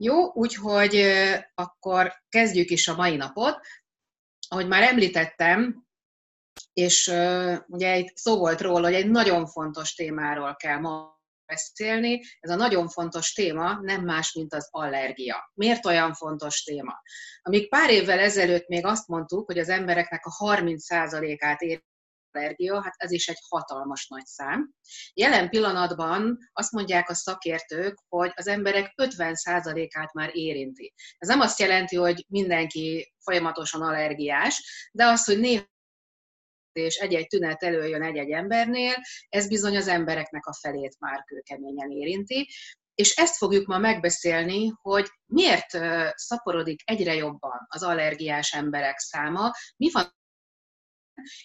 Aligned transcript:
Jó, 0.00 0.32
úgyhogy 0.32 1.04
akkor 1.54 2.12
kezdjük 2.28 2.70
is 2.70 2.88
a 2.88 2.96
mai 2.96 3.16
napot. 3.16 3.60
Ahogy 4.48 4.68
már 4.68 4.82
említettem, 4.82 5.86
és 6.72 7.06
ugye 7.66 7.96
itt 7.96 8.16
szó 8.16 8.38
volt 8.38 8.60
róla, 8.60 8.84
hogy 8.86 8.94
egy 8.94 9.10
nagyon 9.10 9.46
fontos 9.46 9.94
témáról 9.94 10.56
kell 10.56 10.78
ma 10.78 11.16
beszélni. 11.46 12.20
Ez 12.40 12.50
a 12.50 12.54
nagyon 12.54 12.88
fontos 12.88 13.32
téma 13.32 13.78
nem 13.80 14.04
más, 14.04 14.32
mint 14.32 14.54
az 14.54 14.68
allergia. 14.70 15.52
Miért 15.54 15.86
olyan 15.86 16.14
fontos 16.14 16.62
téma? 16.62 17.02
Amíg 17.42 17.68
pár 17.68 17.90
évvel 17.90 18.18
ezelőtt 18.18 18.68
még 18.68 18.86
azt 18.86 19.08
mondtuk, 19.08 19.46
hogy 19.46 19.58
az 19.58 19.68
embereknek 19.68 20.26
a 20.26 20.44
30%-át 20.44 21.60
ér 21.60 21.82
allergia, 22.32 22.82
hát 22.82 22.94
ez 22.96 23.10
is 23.10 23.28
egy 23.28 23.38
hatalmas 23.48 24.08
nagy 24.08 24.26
szám. 24.26 24.70
Jelen 25.12 25.48
pillanatban 25.48 26.38
azt 26.52 26.72
mondják 26.72 27.10
a 27.10 27.14
szakértők, 27.14 27.98
hogy 28.08 28.32
az 28.34 28.46
emberek 28.46 28.92
50%-át 29.02 30.12
már 30.12 30.30
érinti. 30.32 30.94
Ez 31.18 31.28
nem 31.28 31.40
azt 31.40 31.58
jelenti, 31.58 31.96
hogy 31.96 32.24
mindenki 32.28 33.12
folyamatosan 33.18 33.82
allergiás, 33.82 34.88
de 34.92 35.04
az, 35.04 35.24
hogy 35.24 35.38
néha 35.38 35.66
és 36.72 36.96
egy-egy 36.96 37.26
tünet 37.26 37.62
előjön 37.62 38.02
egy-egy 38.02 38.30
embernél, 38.30 38.94
ez 39.28 39.48
bizony 39.48 39.76
az 39.76 39.88
embereknek 39.88 40.46
a 40.46 40.54
felét 40.54 40.96
már 40.98 41.24
kőkeményen 41.24 41.90
érinti. 41.90 42.48
És 42.94 43.16
ezt 43.16 43.36
fogjuk 43.36 43.66
ma 43.66 43.78
megbeszélni, 43.78 44.72
hogy 44.82 45.08
miért 45.26 45.78
szaporodik 46.14 46.80
egyre 46.84 47.14
jobban 47.14 47.66
az 47.68 47.82
allergiás 47.82 48.52
emberek 48.52 48.98
száma, 48.98 49.52
mi 49.76 49.90
van 49.92 50.16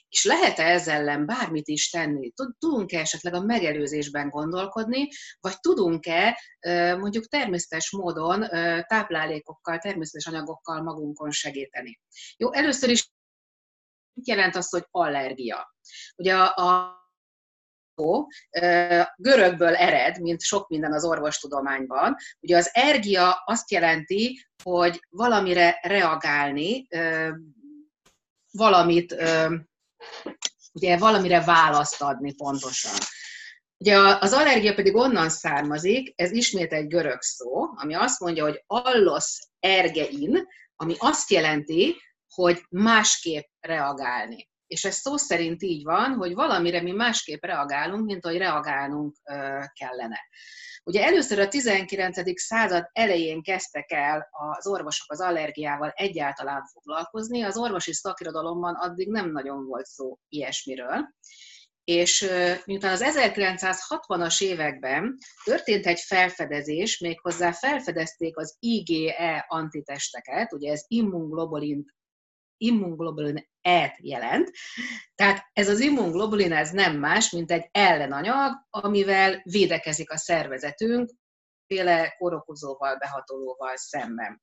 és 0.09 0.25
lehet-e 0.25 0.63
ezzel 0.63 0.95
ellen 0.95 1.25
bármit 1.25 1.67
is 1.67 1.89
tenni? 1.89 2.33
Tudunk-e 2.59 2.99
esetleg 2.99 3.33
a 3.33 3.43
megelőzésben 3.43 4.29
gondolkodni, 4.29 5.07
vagy 5.39 5.59
tudunk-e 5.59 6.39
mondjuk 6.97 7.27
természetes 7.27 7.91
módon 7.91 8.41
táplálékokkal, 8.87 9.77
természetes 9.77 10.27
anyagokkal 10.27 10.81
magunkon 10.81 11.31
segíteni? 11.31 11.99
Jó, 12.37 12.53
először 12.53 12.89
is 12.89 13.11
mit 14.13 14.27
jelent 14.27 14.55
az, 14.55 14.69
hogy 14.69 14.85
allergia? 14.91 15.75
Ugye 16.15 16.35
a, 16.35 16.53
a 16.55 17.01
görögből 19.15 19.75
ered, 19.75 20.21
mint 20.21 20.41
sok 20.41 20.67
minden 20.67 20.93
az 20.93 21.05
orvostudományban. 21.05 22.15
Ugye 22.39 22.57
az 22.57 22.69
ergia 22.73 23.41
azt 23.45 23.71
jelenti, 23.71 24.47
hogy 24.63 24.99
valamire 25.09 25.79
reagálni, 25.81 26.87
valamit, 28.57 29.15
ugye 30.73 30.97
valamire 30.97 31.41
választ 31.41 32.01
adni 32.01 32.33
pontosan. 32.33 32.97
Ugye 33.77 33.97
az 33.97 34.33
allergia 34.33 34.73
pedig 34.73 34.95
onnan 34.95 35.29
származik, 35.29 36.13
ez 36.15 36.31
ismét 36.31 36.73
egy 36.73 36.87
görög 36.87 37.21
szó, 37.21 37.69
ami 37.75 37.93
azt 37.93 38.19
mondja, 38.19 38.43
hogy 38.43 38.63
allos 38.67 39.39
ergein, 39.59 40.47
ami 40.75 40.95
azt 40.97 41.29
jelenti, 41.29 41.95
hogy 42.27 42.61
másképp 42.69 43.47
reagálni. 43.59 44.49
És 44.67 44.85
ez 44.85 44.95
szó 44.95 45.17
szerint 45.17 45.63
így 45.63 45.83
van, 45.83 46.13
hogy 46.13 46.33
valamire 46.33 46.81
mi 46.81 46.91
másképp 46.91 47.43
reagálunk, 47.43 48.05
mint 48.05 48.25
ahogy 48.25 48.37
reagálnunk 48.37 49.15
kellene. 49.73 50.19
Ugye 50.85 51.03
először 51.03 51.39
a 51.39 51.47
19. 51.47 52.41
század 52.41 52.89
elején 52.91 53.41
kezdtek 53.41 53.91
el 53.91 54.27
az 54.31 54.67
orvosok 54.67 55.11
az 55.11 55.21
allergiával 55.21 55.89
egyáltalán 55.89 56.65
foglalkozni, 56.65 57.41
az 57.41 57.57
orvosi 57.57 57.93
szakirodalomban 57.93 58.75
addig 58.75 59.09
nem 59.09 59.31
nagyon 59.31 59.65
volt 59.65 59.85
szó 59.85 60.17
ilyesmiről. 60.27 61.13
És 61.83 62.29
miután 62.65 62.91
az 62.91 63.03
1960-as 63.05 64.43
években 64.43 65.17
történt 65.43 65.85
egy 65.85 65.99
felfedezés, 65.99 66.99
méghozzá 66.99 67.51
felfedezték 67.51 68.37
az 68.37 68.55
IgE 68.59 69.45
antitesteket, 69.47 70.53
ugye 70.53 70.71
ez 70.71 70.83
immunglobulin 70.87 71.85
immunglobulin 72.63 73.51
E-t 73.61 73.95
jelent. 73.99 74.51
Tehát 75.15 75.49
ez 75.53 75.69
az 75.69 75.79
immunglobulin 75.79 76.53
ez 76.53 76.71
nem 76.71 76.97
más, 76.99 77.31
mint 77.31 77.51
egy 77.51 77.69
ellenanyag, 77.71 78.51
amivel 78.69 79.41
védekezik 79.43 80.11
a 80.11 80.17
szervezetünk 80.17 81.09
féle 81.67 82.15
korokozóval, 82.17 82.97
behatolóval 82.97 83.75
szemben. 83.75 84.41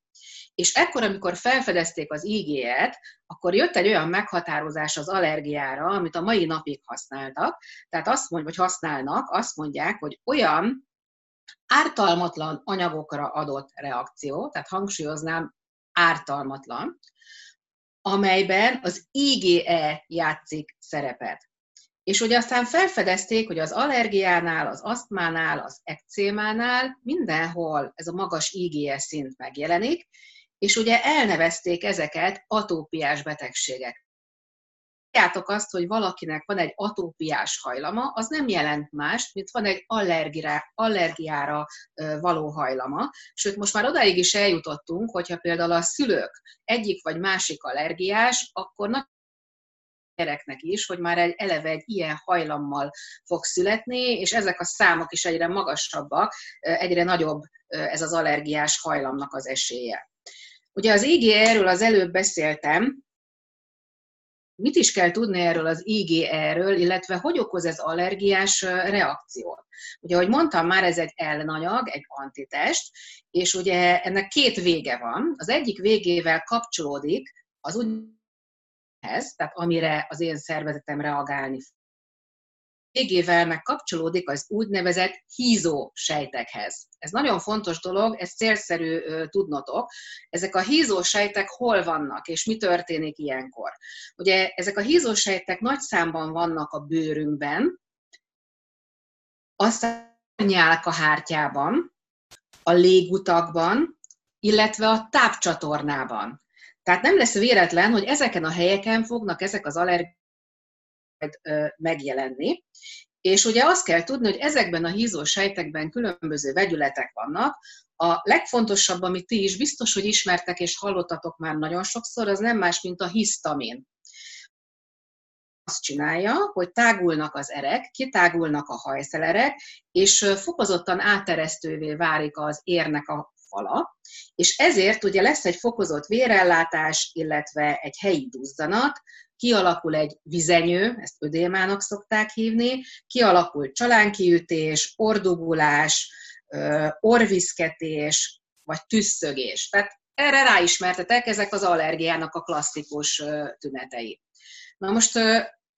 És 0.54 0.74
ekkor, 0.74 1.02
amikor 1.02 1.36
felfedezték 1.36 2.12
az 2.12 2.24
IgE-t, 2.24 2.98
akkor 3.26 3.54
jött 3.54 3.76
egy 3.76 3.86
olyan 3.86 4.08
meghatározás 4.08 4.96
az 4.96 5.08
allergiára, 5.08 5.86
amit 5.86 6.16
a 6.16 6.20
mai 6.20 6.44
napig 6.44 6.80
használtak, 6.84 7.62
tehát 7.88 8.08
azt 8.08 8.30
mondják, 8.30 8.56
vagy 8.56 8.66
használnak, 8.66 9.30
azt 9.30 9.56
mondják, 9.56 9.98
hogy 9.98 10.20
olyan 10.24 10.88
ártalmatlan 11.66 12.60
anyagokra 12.64 13.28
adott 13.28 13.68
reakció, 13.74 14.48
tehát 14.48 14.68
hangsúlyoznám, 14.68 15.54
ártalmatlan, 15.92 16.98
amelyben 18.02 18.78
az 18.82 19.06
IgE 19.10 20.04
játszik 20.06 20.76
szerepet. 20.78 21.48
És 22.02 22.18
hogy 22.18 22.32
aztán 22.32 22.64
felfedezték, 22.64 23.46
hogy 23.46 23.58
az 23.58 23.72
allergiánál, 23.72 24.66
az 24.66 24.80
asztmánál, 24.82 25.58
az 25.58 25.80
ekcémánál 25.82 26.98
mindenhol 27.02 27.92
ez 27.94 28.06
a 28.06 28.12
magas 28.12 28.52
IgE 28.52 28.98
szint 28.98 29.38
megjelenik, 29.38 30.08
és 30.58 30.76
ugye 30.76 31.02
elnevezték 31.02 31.84
ezeket 31.84 32.44
atópiás 32.46 33.22
betegségek. 33.22 34.06
Tudjátok 35.10 35.48
azt, 35.48 35.70
hogy 35.70 35.86
valakinek 35.86 36.42
van 36.46 36.58
egy 36.58 36.72
atópiás 36.74 37.60
hajlama, 37.62 38.12
az 38.14 38.28
nem 38.28 38.48
jelent 38.48 38.92
más, 38.92 39.32
mint 39.32 39.50
van 39.50 39.64
egy 39.64 39.84
allergiára, 39.86 40.62
allergiára 40.74 41.66
való 42.20 42.48
hajlama. 42.48 43.10
Sőt, 43.34 43.56
most 43.56 43.74
már 43.74 43.84
odáig 43.84 44.16
is 44.16 44.34
eljutottunk, 44.34 45.10
hogyha 45.10 45.36
például 45.36 45.72
a 45.72 45.82
szülők 45.82 46.42
egyik 46.64 47.04
vagy 47.04 47.18
másik 47.18 47.62
allergiás, 47.62 48.50
akkor 48.52 48.88
nagy 48.88 49.04
gyereknek 50.14 50.62
is, 50.62 50.86
hogy 50.86 50.98
már 50.98 51.18
egy, 51.18 51.34
eleve 51.36 51.68
egy 51.68 51.82
ilyen 51.86 52.16
hajlammal 52.24 52.90
fog 53.24 53.44
születni, 53.44 54.00
és 54.00 54.32
ezek 54.32 54.60
a 54.60 54.64
számok 54.64 55.12
is 55.12 55.24
egyre 55.24 55.48
magasabbak, 55.48 56.34
egyre 56.60 57.04
nagyobb 57.04 57.42
ez 57.66 58.02
az 58.02 58.12
allergiás 58.12 58.80
hajlamnak 58.80 59.34
az 59.34 59.46
esélye. 59.46 60.10
Ugye 60.72 60.92
az 60.92 61.02
IgE-ről 61.02 61.68
az 61.68 61.82
előbb 61.82 62.10
beszéltem, 62.10 63.08
mit 64.60 64.76
is 64.76 64.92
kell 64.92 65.10
tudni 65.10 65.40
erről 65.40 65.66
az 65.66 65.80
IgE-ről, 65.84 66.76
illetve 66.76 67.16
hogy 67.16 67.38
okoz 67.38 67.64
ez 67.64 67.78
allergiás 67.78 68.62
reakciót. 68.62 69.64
Ugye, 70.00 70.14
ahogy 70.14 70.28
mondtam 70.28 70.66
már, 70.66 70.84
ez 70.84 70.98
egy 70.98 71.12
ellenanyag, 71.14 71.88
egy 71.88 72.04
antitest, 72.06 72.90
és 73.30 73.54
ugye 73.54 74.00
ennek 74.00 74.28
két 74.28 74.56
vége 74.56 74.98
van. 74.98 75.34
Az 75.36 75.48
egyik 75.48 75.80
végével 75.80 76.40
kapcsolódik 76.40 77.30
az 77.60 77.76
úgy 77.76 77.86
tehát 79.36 79.52
amire 79.54 80.06
az 80.08 80.20
én 80.20 80.36
szervezetem 80.36 81.00
reagálni 81.00 81.58
végével 82.92 83.46
meg 83.46 83.62
kapcsolódik 83.62 84.28
az 84.28 84.44
úgynevezett 84.48 85.24
hízó 85.34 85.90
sejtekhez. 85.94 86.86
Ez 86.98 87.10
nagyon 87.10 87.38
fontos 87.38 87.80
dolog, 87.80 88.16
ez 88.20 88.30
célszerű 88.30 89.00
tudnotok. 89.26 89.90
Ezek 90.28 90.54
a 90.54 90.60
hízó 90.60 91.02
sejtek 91.02 91.48
hol 91.48 91.84
vannak, 91.84 92.28
és 92.28 92.44
mi 92.44 92.56
történik 92.56 93.18
ilyenkor? 93.18 93.70
Ugye 94.16 94.48
ezek 94.48 94.76
a 94.76 94.80
hízó 94.80 95.14
sejtek 95.14 95.60
nagy 95.60 95.80
számban 95.80 96.32
vannak 96.32 96.72
a 96.72 96.78
bőrünkben, 96.78 97.80
aztán 99.56 100.08
a 100.82 100.92
hártyában, 100.92 101.94
a 102.62 102.72
légutakban, 102.72 103.98
illetve 104.38 104.88
a 104.88 105.08
tápcsatornában. 105.10 106.42
Tehát 106.82 107.02
nem 107.02 107.16
lesz 107.16 107.34
véletlen, 107.34 107.92
hogy 107.92 108.04
ezeken 108.04 108.44
a 108.44 108.50
helyeken 108.50 109.04
fognak 109.04 109.42
ezek 109.42 109.66
az 109.66 109.76
allergiák 109.76 110.18
megjelenni. 111.76 112.64
És 113.20 113.44
ugye 113.44 113.64
azt 113.64 113.84
kell 113.84 114.02
tudni, 114.02 114.30
hogy 114.30 114.40
ezekben 114.40 114.84
a 114.84 114.88
hízó 114.88 115.24
sejtekben 115.24 115.90
különböző 115.90 116.52
vegyületek 116.52 117.10
vannak. 117.14 117.58
A 117.96 118.20
legfontosabb, 118.22 119.02
amit 119.02 119.26
ti 119.26 119.42
is 119.42 119.56
biztos, 119.56 119.94
hogy 119.94 120.04
ismertek 120.04 120.60
és 120.60 120.78
hallottatok 120.78 121.38
már 121.38 121.54
nagyon 121.54 121.82
sokszor, 121.82 122.28
az 122.28 122.38
nem 122.38 122.58
más, 122.58 122.80
mint 122.82 123.00
a 123.00 123.08
hisztamin. 123.08 123.88
Azt 125.64 125.82
csinálja, 125.82 126.50
hogy 126.52 126.72
tágulnak 126.72 127.34
az 127.34 127.50
erek, 127.50 127.90
kitágulnak 127.90 128.68
a 128.68 128.74
hajszelerek, 128.74 129.60
és 129.90 130.32
fokozottan 130.36 131.00
áteresztővé 131.00 131.94
válik 131.94 132.36
az 132.38 132.60
érnek 132.64 133.08
a 133.08 133.32
fala, 133.48 133.98
és 134.34 134.58
ezért 134.58 135.04
ugye 135.04 135.22
lesz 135.22 135.44
egy 135.44 135.56
fokozott 135.56 136.06
vérellátás, 136.06 137.10
illetve 137.14 137.74
egy 137.74 137.98
helyi 137.98 138.28
duzzanat, 138.30 139.00
kialakul 139.40 139.94
egy 139.94 140.18
vizenyő, 140.22 140.96
ezt 141.00 141.14
ödémának 141.18 141.82
szokták 141.82 142.30
hívni, 142.30 142.82
kialakul 143.06 143.72
csalánkiütés, 143.72 144.92
ordugulás, 144.96 146.12
orviszketés, 147.00 148.40
vagy 148.62 148.86
tüsszögés. 148.86 149.68
Tehát 149.68 149.92
erre 150.14 150.42
ráismertetek, 150.42 151.26
ezek 151.26 151.52
az 151.52 151.62
allergiának 151.62 152.34
a 152.34 152.42
klasszikus 152.42 153.22
tünetei. 153.58 154.20
Na 154.78 154.90
most 154.90 155.18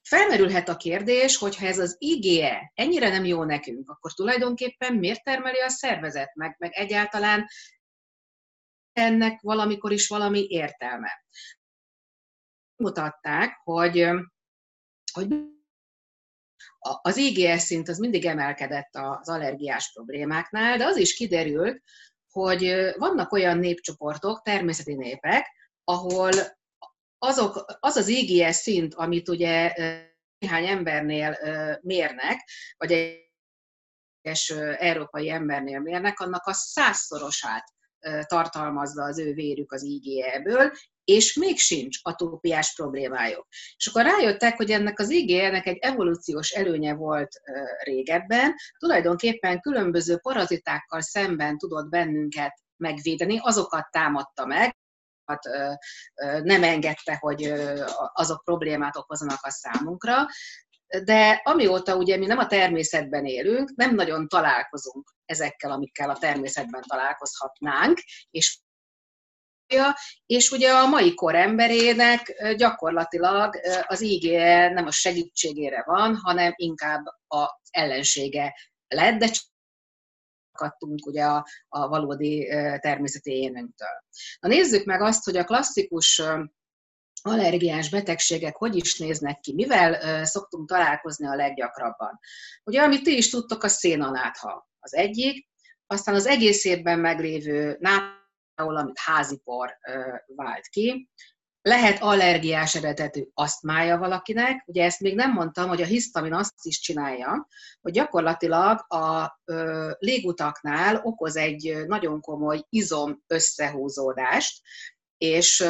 felmerülhet 0.03 0.69
a 0.69 0.77
kérdés, 0.77 1.37
hogy 1.37 1.57
ha 1.57 1.67
ez 1.67 1.79
az 1.79 1.97
IgE 1.99 2.73
ennyire 2.75 3.09
nem 3.09 3.25
jó 3.25 3.45
nekünk, 3.45 3.91
akkor 3.91 4.13
tulajdonképpen 4.13 4.95
miért 4.95 5.23
termeli 5.23 5.61
a 5.61 5.69
szervezet 5.69 6.35
meg, 6.35 6.57
meg 6.59 6.73
egyáltalán 6.73 7.47
ennek 8.93 9.41
valamikor 9.41 9.93
is 9.93 10.09
valami 10.09 10.47
értelme. 10.49 11.11
Mutatták, 12.83 13.61
hogy, 13.65 14.09
hogy 15.13 15.29
az 16.79 17.17
IgS 17.17 17.63
szint 17.63 17.89
az 17.89 17.99
mindig 17.99 18.25
emelkedett 18.25 18.91
az 18.93 19.29
allergiás 19.29 19.93
problémáknál, 19.93 20.77
de 20.79 20.85
az 20.85 20.97
is 20.97 21.15
kiderült, 21.15 21.83
hogy 22.31 22.93
vannak 22.97 23.33
olyan 23.33 23.59
népcsoportok, 23.59 24.43
természeti 24.43 24.95
népek, 24.95 25.47
ahol 25.85 26.31
azok, 27.19 27.65
az 27.81 27.97
az 27.97 28.09
IgS 28.09 28.57
szint, 28.57 28.95
amit 28.95 29.29
ugye 29.29 29.73
néhány 30.39 30.67
embernél 30.67 31.39
mérnek, 31.83 32.49
vagy 32.77 32.93
egy 32.93 33.21
európai 34.79 35.31
embernél 35.31 35.81
mérnek, 35.81 36.21
annak 36.21 36.47
a 36.47 36.53
százszorosát 36.53 37.65
tartalmazza 38.27 39.05
az 39.05 39.19
ő 39.19 39.33
vérük 39.33 39.73
az 39.73 39.83
IgE-ből, 39.83 40.73
és 41.05 41.35
még 41.35 41.59
sincs 41.59 41.99
atópiás 42.03 42.75
problémájuk. 42.75 43.47
És 43.77 43.87
akkor 43.87 44.03
rájöttek, 44.03 44.57
hogy 44.57 44.71
ennek 44.71 44.99
az 44.99 45.11
IgE-nek 45.11 45.67
egy 45.67 45.79
evolúciós 45.79 46.51
előnye 46.51 46.95
volt 46.95 47.41
régebben, 47.83 48.55
tulajdonképpen 48.79 49.61
különböző 49.61 50.17
parazitákkal 50.17 51.01
szemben 51.01 51.59
tudott 51.59 51.89
bennünket 51.89 52.55
megvédeni, 52.77 53.39
azokat 53.43 53.91
támadta 53.91 54.47
meg, 54.47 54.77
nem 56.43 56.63
engedte, 56.63 57.17
hogy 57.21 57.53
azok 58.13 58.45
problémát 58.45 58.97
okozanak 58.97 59.39
a 59.43 59.51
számunkra, 59.51 60.27
de 61.05 61.41
amióta 61.45 61.97
ugye 61.97 62.17
mi 62.17 62.27
nem 62.27 62.39
a 62.39 62.47
természetben 62.47 63.25
élünk, 63.25 63.73
nem 63.75 63.95
nagyon 63.95 64.29
találkozunk 64.29 65.15
ezekkel, 65.25 65.71
amikkel 65.71 66.11
a 66.11 66.19
természetben 66.19 66.83
találkozhatnánk, 66.89 67.99
és 68.31 68.59
és 70.27 70.51
ugye 70.51 70.71
a 70.73 70.87
mai 70.87 71.15
kor 71.15 71.35
emberének 71.35 72.55
gyakorlatilag 72.57 73.61
az 73.87 74.03
ígé 74.03 74.37
nem 74.69 74.87
a 74.87 74.91
segítségére 74.91 75.83
van, 75.87 76.17
hanem 76.17 76.53
inkább 76.57 77.05
az 77.27 77.49
ellensége 77.71 78.55
lett, 78.89 79.19
de 79.19 79.29
akadtunk 80.53 81.07
ugye 81.07 81.25
a, 81.25 81.47
a 81.69 81.89
valódi 81.89 82.47
természeti 82.81 83.31
énünktől. 83.31 84.03
Na 84.41 84.49
nézzük 84.49 84.85
meg 84.85 85.01
azt, 85.03 85.25
hogy 85.25 85.37
a 85.37 85.45
klasszikus 85.45 86.23
allergiás 87.23 87.91
betegségek 87.91 88.57
hogy 88.57 88.77
is 88.77 88.99
néznek 88.99 89.41
ki, 89.41 89.55
mivel 89.55 90.25
szoktunk 90.25 90.69
találkozni 90.69 91.27
a 91.27 91.35
leggyakrabban. 91.35 92.19
Ugye, 92.65 92.83
amit 92.83 93.03
ti 93.03 93.17
is 93.17 93.31
tudtok, 93.31 93.63
a 93.63 93.69
szénanátha 93.69 94.69
az 94.81 94.95
egyik, 94.95 95.51
aztán 95.87 96.15
az 96.15 96.27
egész 96.27 96.65
évben 96.65 96.99
meglévő 96.99 97.77
nátha, 98.55 98.81
amit 98.81 98.99
házipor 98.99 99.79
vált 100.27 100.67
ki, 100.67 101.09
lehet 101.63 102.03
allergiás 102.03 102.75
eredetű 102.75 103.23
asztmája 103.35 103.99
valakinek, 103.99 104.63
ugye 104.67 104.85
ezt 104.85 105.01
még 105.01 105.15
nem 105.15 105.33
mondtam, 105.33 105.69
hogy 105.69 105.83
a 105.83 105.87
hisztamin 105.87 106.35
azt 106.35 106.55
is 106.63 106.81
csinálja, 106.81 107.49
hogy 107.81 107.93
gyakorlatilag 107.93 108.85
a 108.89 109.39
ö, 109.45 109.91
légutaknál 109.99 111.01
okoz 111.03 111.37
egy 111.37 111.85
nagyon 111.87 112.21
komoly 112.21 112.63
izom 112.69 113.23
összehúzódást, 113.27 114.63
és 115.19 115.61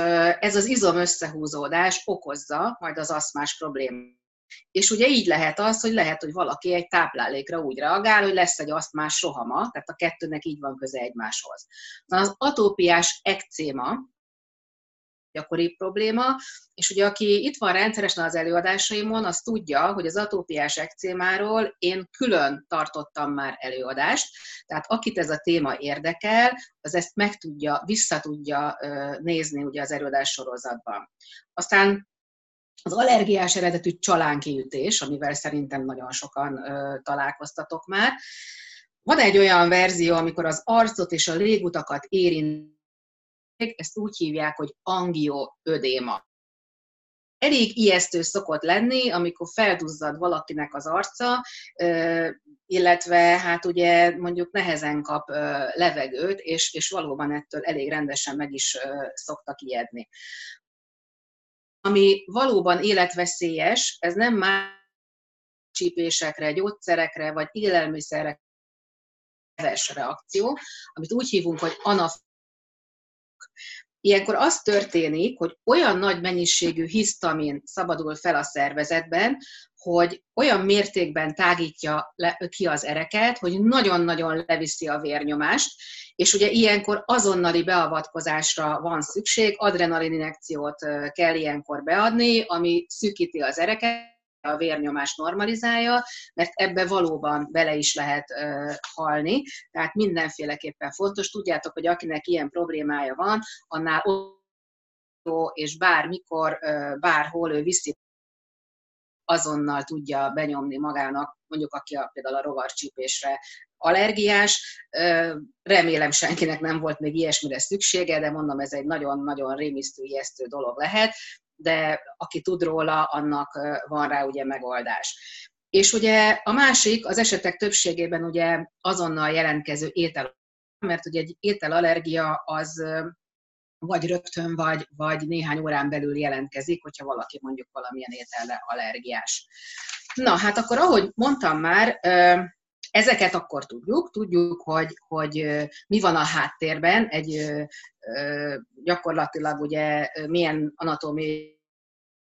ez 0.40 0.56
az 0.56 0.66
izom 0.66 0.96
összehúzódás 0.96 2.02
okozza 2.04 2.76
majd 2.80 2.98
az 2.98 3.10
aszmás 3.10 3.56
problémát. 3.58 4.21
És 4.70 4.90
ugye 4.90 5.08
így 5.08 5.26
lehet 5.26 5.58
az, 5.58 5.80
hogy 5.80 5.92
lehet, 5.92 6.22
hogy 6.22 6.32
valaki 6.32 6.74
egy 6.74 6.88
táplálékra 6.88 7.60
úgy 7.60 7.78
reagál, 7.78 8.22
hogy 8.22 8.34
lesz 8.34 8.58
egy 8.58 8.70
asztmás 8.70 9.22
rohama, 9.22 9.54
tehát 9.54 9.88
a 9.88 9.94
kettőnek 9.94 10.44
így 10.44 10.60
van 10.60 10.76
köze 10.76 11.00
egymáshoz. 11.00 11.66
Na, 12.04 12.18
az 12.18 12.34
atópiás 12.38 13.20
ekcéma, 13.22 14.10
gyakori 15.32 15.74
probléma, 15.74 16.36
és 16.74 16.90
ugye 16.90 17.06
aki 17.06 17.44
itt 17.44 17.56
van 17.56 17.72
rendszeresen 17.72 18.24
az 18.24 18.34
előadásaimon, 18.34 19.24
az 19.24 19.40
tudja, 19.40 19.92
hogy 19.92 20.06
az 20.06 20.16
atópiás 20.16 20.76
ekcémáról 20.76 21.74
én 21.78 22.08
külön 22.18 22.64
tartottam 22.68 23.32
már 23.32 23.56
előadást, 23.58 24.26
tehát 24.66 24.84
akit 24.88 25.18
ez 25.18 25.30
a 25.30 25.40
téma 25.42 25.76
érdekel, 25.78 26.58
az 26.80 26.94
ezt 26.94 27.14
meg 27.14 27.36
tudja, 27.36 27.82
vissza 27.86 28.20
tudja 28.20 28.76
nézni 29.20 29.64
ugye 29.64 29.80
az 29.80 29.92
előadás 29.92 30.30
sorozatban. 30.30 31.10
Aztán 31.52 32.10
az 32.82 32.92
allergiás 32.92 33.56
eredetű 33.56 33.90
csalánkiütés, 33.98 35.00
amivel 35.00 35.34
szerintem 35.34 35.84
nagyon 35.84 36.10
sokan 36.10 36.60
találkoztatok 37.02 37.86
már, 37.86 38.12
van 39.02 39.18
egy 39.18 39.38
olyan 39.38 39.68
verzió, 39.68 40.14
amikor 40.14 40.44
az 40.44 40.62
arcot 40.64 41.12
és 41.12 41.28
a 41.28 41.34
légutakat 41.34 42.04
érint 42.08 42.80
ezt 43.56 43.98
úgy 43.98 44.16
hívják, 44.16 44.56
hogy 44.56 44.74
angioödéma. 44.82 46.30
Elég 47.38 47.76
ijesztő 47.76 48.22
szokott 48.22 48.62
lenni, 48.62 49.10
amikor 49.10 49.46
felduzzad 49.52 50.18
valakinek 50.18 50.74
az 50.74 50.86
arca, 50.86 51.44
illetve 52.66 53.18
hát 53.18 53.64
ugye 53.64 54.16
mondjuk 54.16 54.52
nehezen 54.52 55.02
kap 55.02 55.28
levegőt, 55.74 56.38
és, 56.38 56.74
és 56.74 56.90
valóban 56.90 57.32
ettől 57.32 57.62
elég 57.62 57.88
rendesen 57.88 58.36
meg 58.36 58.52
is 58.52 58.78
szoktak 59.14 59.60
ijedni. 59.60 60.08
Ami 61.84 62.22
valóban 62.26 62.82
életveszélyes, 62.82 63.96
ez 64.00 64.14
nem 64.14 64.34
már 64.34 64.70
csípésekre, 65.70 66.52
gyógyszerekre 66.52 67.32
vagy 67.32 67.48
élelmiszerekre 67.52 68.40
reakció, 69.94 70.58
amit 70.92 71.12
úgy 71.12 71.28
hívunk, 71.28 71.58
hogy 71.58 71.76
anaf 71.82 72.14
Ilyenkor 74.04 74.34
az 74.34 74.62
történik, 74.62 75.38
hogy 75.38 75.58
olyan 75.64 75.98
nagy 75.98 76.20
mennyiségű 76.20 76.86
hisztamin 76.86 77.62
szabadul 77.64 78.14
fel 78.14 78.34
a 78.34 78.42
szervezetben, 78.42 79.36
hogy 79.82 80.22
olyan 80.34 80.60
mértékben 80.60 81.34
tágítja 81.34 82.12
le, 82.16 82.38
ki 82.48 82.66
az 82.66 82.84
ereket, 82.84 83.38
hogy 83.38 83.62
nagyon-nagyon 83.62 84.44
leviszi 84.46 84.88
a 84.88 84.98
vérnyomást, 84.98 85.70
és 86.14 86.34
ugye 86.34 86.50
ilyenkor 86.50 87.02
azonnali 87.06 87.64
beavatkozásra 87.64 88.80
van 88.80 89.00
szükség, 89.00 89.54
adrenalin 89.58 90.12
injekciót 90.12 90.78
kell 91.12 91.34
ilyenkor 91.34 91.82
beadni, 91.82 92.44
ami 92.46 92.86
szűkíti 92.88 93.40
az 93.40 93.58
ereket, 93.58 94.10
a 94.44 94.56
vérnyomás 94.56 95.16
normalizálja, 95.16 96.04
mert 96.34 96.50
ebbe 96.54 96.86
valóban 96.86 97.48
bele 97.50 97.74
is 97.74 97.94
lehet 97.94 98.30
uh, 98.30 98.74
halni, 98.94 99.42
tehát 99.70 99.94
mindenféleképpen 99.94 100.90
fontos. 100.90 101.30
Tudjátok, 101.30 101.72
hogy 101.72 101.86
akinek 101.86 102.26
ilyen 102.26 102.48
problémája 102.48 103.14
van, 103.14 103.40
annál 103.68 104.02
és 105.52 105.76
bármikor, 105.76 106.58
uh, 106.60 106.98
bárhol 106.98 107.52
ő 107.52 107.62
viszi 107.62 107.96
azonnal 109.24 109.82
tudja 109.82 110.30
benyomni 110.34 110.78
magának, 110.78 111.38
mondjuk 111.46 111.74
aki 111.74 111.94
a, 111.94 112.10
például 112.12 112.36
a 112.36 112.42
rovarcsípésre 112.42 113.40
allergiás. 113.76 114.80
Remélem 115.62 116.10
senkinek 116.10 116.60
nem 116.60 116.80
volt 116.80 116.98
még 116.98 117.16
ilyesmire 117.16 117.58
szüksége, 117.58 118.20
de 118.20 118.30
mondom, 118.30 118.60
ez 118.60 118.72
egy 118.72 118.84
nagyon-nagyon 118.84 119.56
rémisztő, 119.56 120.02
ijesztő 120.02 120.44
dolog 120.44 120.78
lehet 120.78 121.14
de 121.62 122.00
aki 122.16 122.40
tud 122.40 122.62
róla, 122.62 123.04
annak 123.04 123.58
van 123.88 124.08
rá 124.08 124.24
ugye 124.24 124.44
megoldás. 124.44 125.16
És 125.70 125.92
ugye 125.92 126.40
a 126.42 126.52
másik, 126.52 127.06
az 127.06 127.18
esetek 127.18 127.56
többségében 127.56 128.24
ugye 128.24 128.64
azonnal 128.80 129.30
jelentkező 129.30 129.90
étel, 129.92 130.36
mert 130.86 131.06
ugye 131.06 131.20
egy 131.20 131.36
ételallergia 131.40 132.42
az 132.44 132.84
vagy 133.86 134.06
rögtön, 134.06 134.54
vagy, 134.56 134.88
vagy 134.96 135.26
néhány 135.26 135.58
órán 135.58 135.88
belül 135.88 136.18
jelentkezik, 136.18 136.82
hogyha 136.82 137.04
valaki 137.04 137.38
mondjuk 137.42 137.68
valamilyen 137.72 138.10
ételre 138.10 138.62
allergiás. 138.66 139.46
Na, 140.14 140.36
hát 140.36 140.58
akkor 140.58 140.78
ahogy 140.78 141.10
mondtam 141.14 141.58
már, 141.58 141.98
ezeket 142.90 143.34
akkor 143.34 143.66
tudjuk, 143.66 144.10
tudjuk, 144.10 144.62
hogy, 144.62 144.94
hogy 145.08 145.66
mi 145.86 146.00
van 146.00 146.16
a 146.16 146.24
háttérben, 146.24 147.06
egy 147.06 147.52
gyakorlatilag 148.84 149.60
ugye 149.60 150.08
milyen 150.26 150.72
anatómiai 150.74 151.60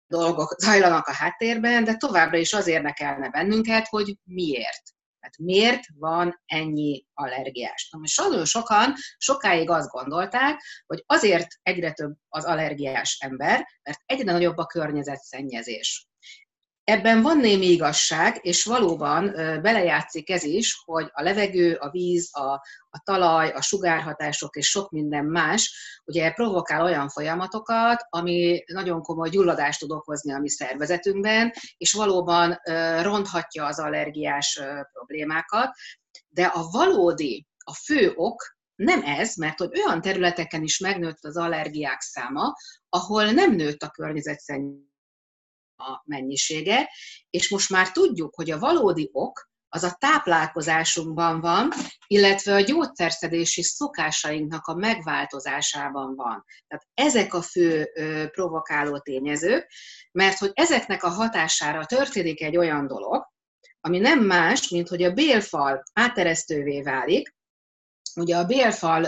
dolgok 0.07 0.55
zajlanak 0.59 1.07
a 1.07 1.15
háttérben, 1.15 1.85
de 1.85 1.97
továbbra 1.97 2.37
is 2.37 2.53
az 2.53 2.67
érdekelne 2.67 3.31
bennünket, 3.31 3.87
hogy 3.88 4.19
miért. 4.25 4.96
Tehát 5.26 5.38
miért 5.38 5.85
van 5.95 6.42
ennyi 6.47 7.06
allergiás? 7.14 7.88
Na 7.90 7.99
most 7.99 8.21
nagyon 8.21 8.45
sokan 8.45 8.95
sokáig 9.18 9.71
azt 9.71 9.90
gondolták, 9.90 10.62
hogy 10.87 11.02
azért 11.06 11.47
egyre 11.62 11.92
több 11.92 12.14
az 12.28 12.45
allergiás 12.45 13.18
ember, 13.21 13.66
mert 13.83 14.00
egyre 14.06 14.33
nagyobb 14.33 14.56
a 14.56 14.66
környezetszennyezés. 14.66 16.09
Ebben 16.87 17.23
van 17.23 17.38
némi 17.38 17.66
igazság, 17.66 18.38
és 18.43 18.64
valóban 18.64 19.33
belejátszik 19.62 20.31
ez 20.31 20.43
is, 20.43 20.83
hogy 20.85 21.09
a 21.12 21.23
levegő, 21.23 21.75
a 21.75 21.90
víz, 21.90 22.37
a, 22.37 22.52
a 22.90 23.00
talaj, 23.05 23.50
a 23.50 23.62
sugárhatások 23.62 24.57
és 24.57 24.69
sok 24.69 24.90
minden 24.90 25.25
más 25.25 25.75
ugye 26.05 26.31
provokál 26.31 26.83
olyan 26.83 27.09
folyamatokat, 27.09 28.07
ami 28.09 28.64
nagyon 28.66 29.02
komoly 29.02 29.28
gyulladást 29.28 29.81
tud 29.81 29.90
okozni 29.90 30.33
a 30.33 30.38
mi 30.38 30.49
szervezetünkben, 30.49 31.52
és 31.76 31.93
valóban 31.93 32.61
ronthatja 33.02 33.66
az 33.66 33.78
allergiás 33.78 34.61
problémákat. 34.93 35.71
De 36.28 36.45
a 36.45 36.69
valódi, 36.71 37.47
a 37.64 37.75
fő 37.75 38.12
ok 38.14 38.57
nem 38.75 39.02
ez, 39.02 39.37
mert 39.37 39.59
hogy 39.59 39.78
olyan 39.78 40.00
területeken 40.00 40.62
is 40.62 40.78
megnőtt 40.78 41.25
az 41.25 41.37
allergiák 41.37 42.00
száma, 42.00 42.55
ahol 42.88 43.31
nem 43.31 43.55
nőtt 43.55 43.83
a 43.83 43.90
környezetszennyezés 43.90 44.95
a 45.76 46.02
mennyisége, 46.04 46.90
és 47.30 47.49
most 47.49 47.71
már 47.71 47.92
tudjuk, 47.92 48.35
hogy 48.35 48.50
a 48.50 48.59
valódi 48.59 49.09
ok 49.12 49.49
az 49.68 49.83
a 49.83 49.97
táplálkozásunkban 49.99 51.40
van, 51.40 51.73
illetve 52.06 52.54
a 52.54 52.61
gyógyszerszedési 52.61 53.62
szokásainknak 53.62 54.66
a 54.66 54.75
megváltozásában 54.75 56.14
van. 56.14 56.45
Tehát 56.66 56.87
ezek 56.95 57.35
a 57.35 57.42
fő 57.42 57.90
provokáló 58.33 58.99
tényezők, 58.99 59.71
mert 60.12 60.38
hogy 60.38 60.50
ezeknek 60.54 61.02
a 61.02 61.09
hatására 61.09 61.85
történik 61.85 62.42
egy 62.42 62.56
olyan 62.56 62.87
dolog, 62.87 63.26
ami 63.80 63.99
nem 63.99 64.21
más, 64.21 64.68
mint 64.68 64.88
hogy 64.88 65.02
a 65.02 65.12
bélfal 65.12 65.83
áteresztővé 65.92 66.83
válik, 66.83 67.36
ugye 68.16 68.37
a 68.37 68.44
bélfal 68.44 69.04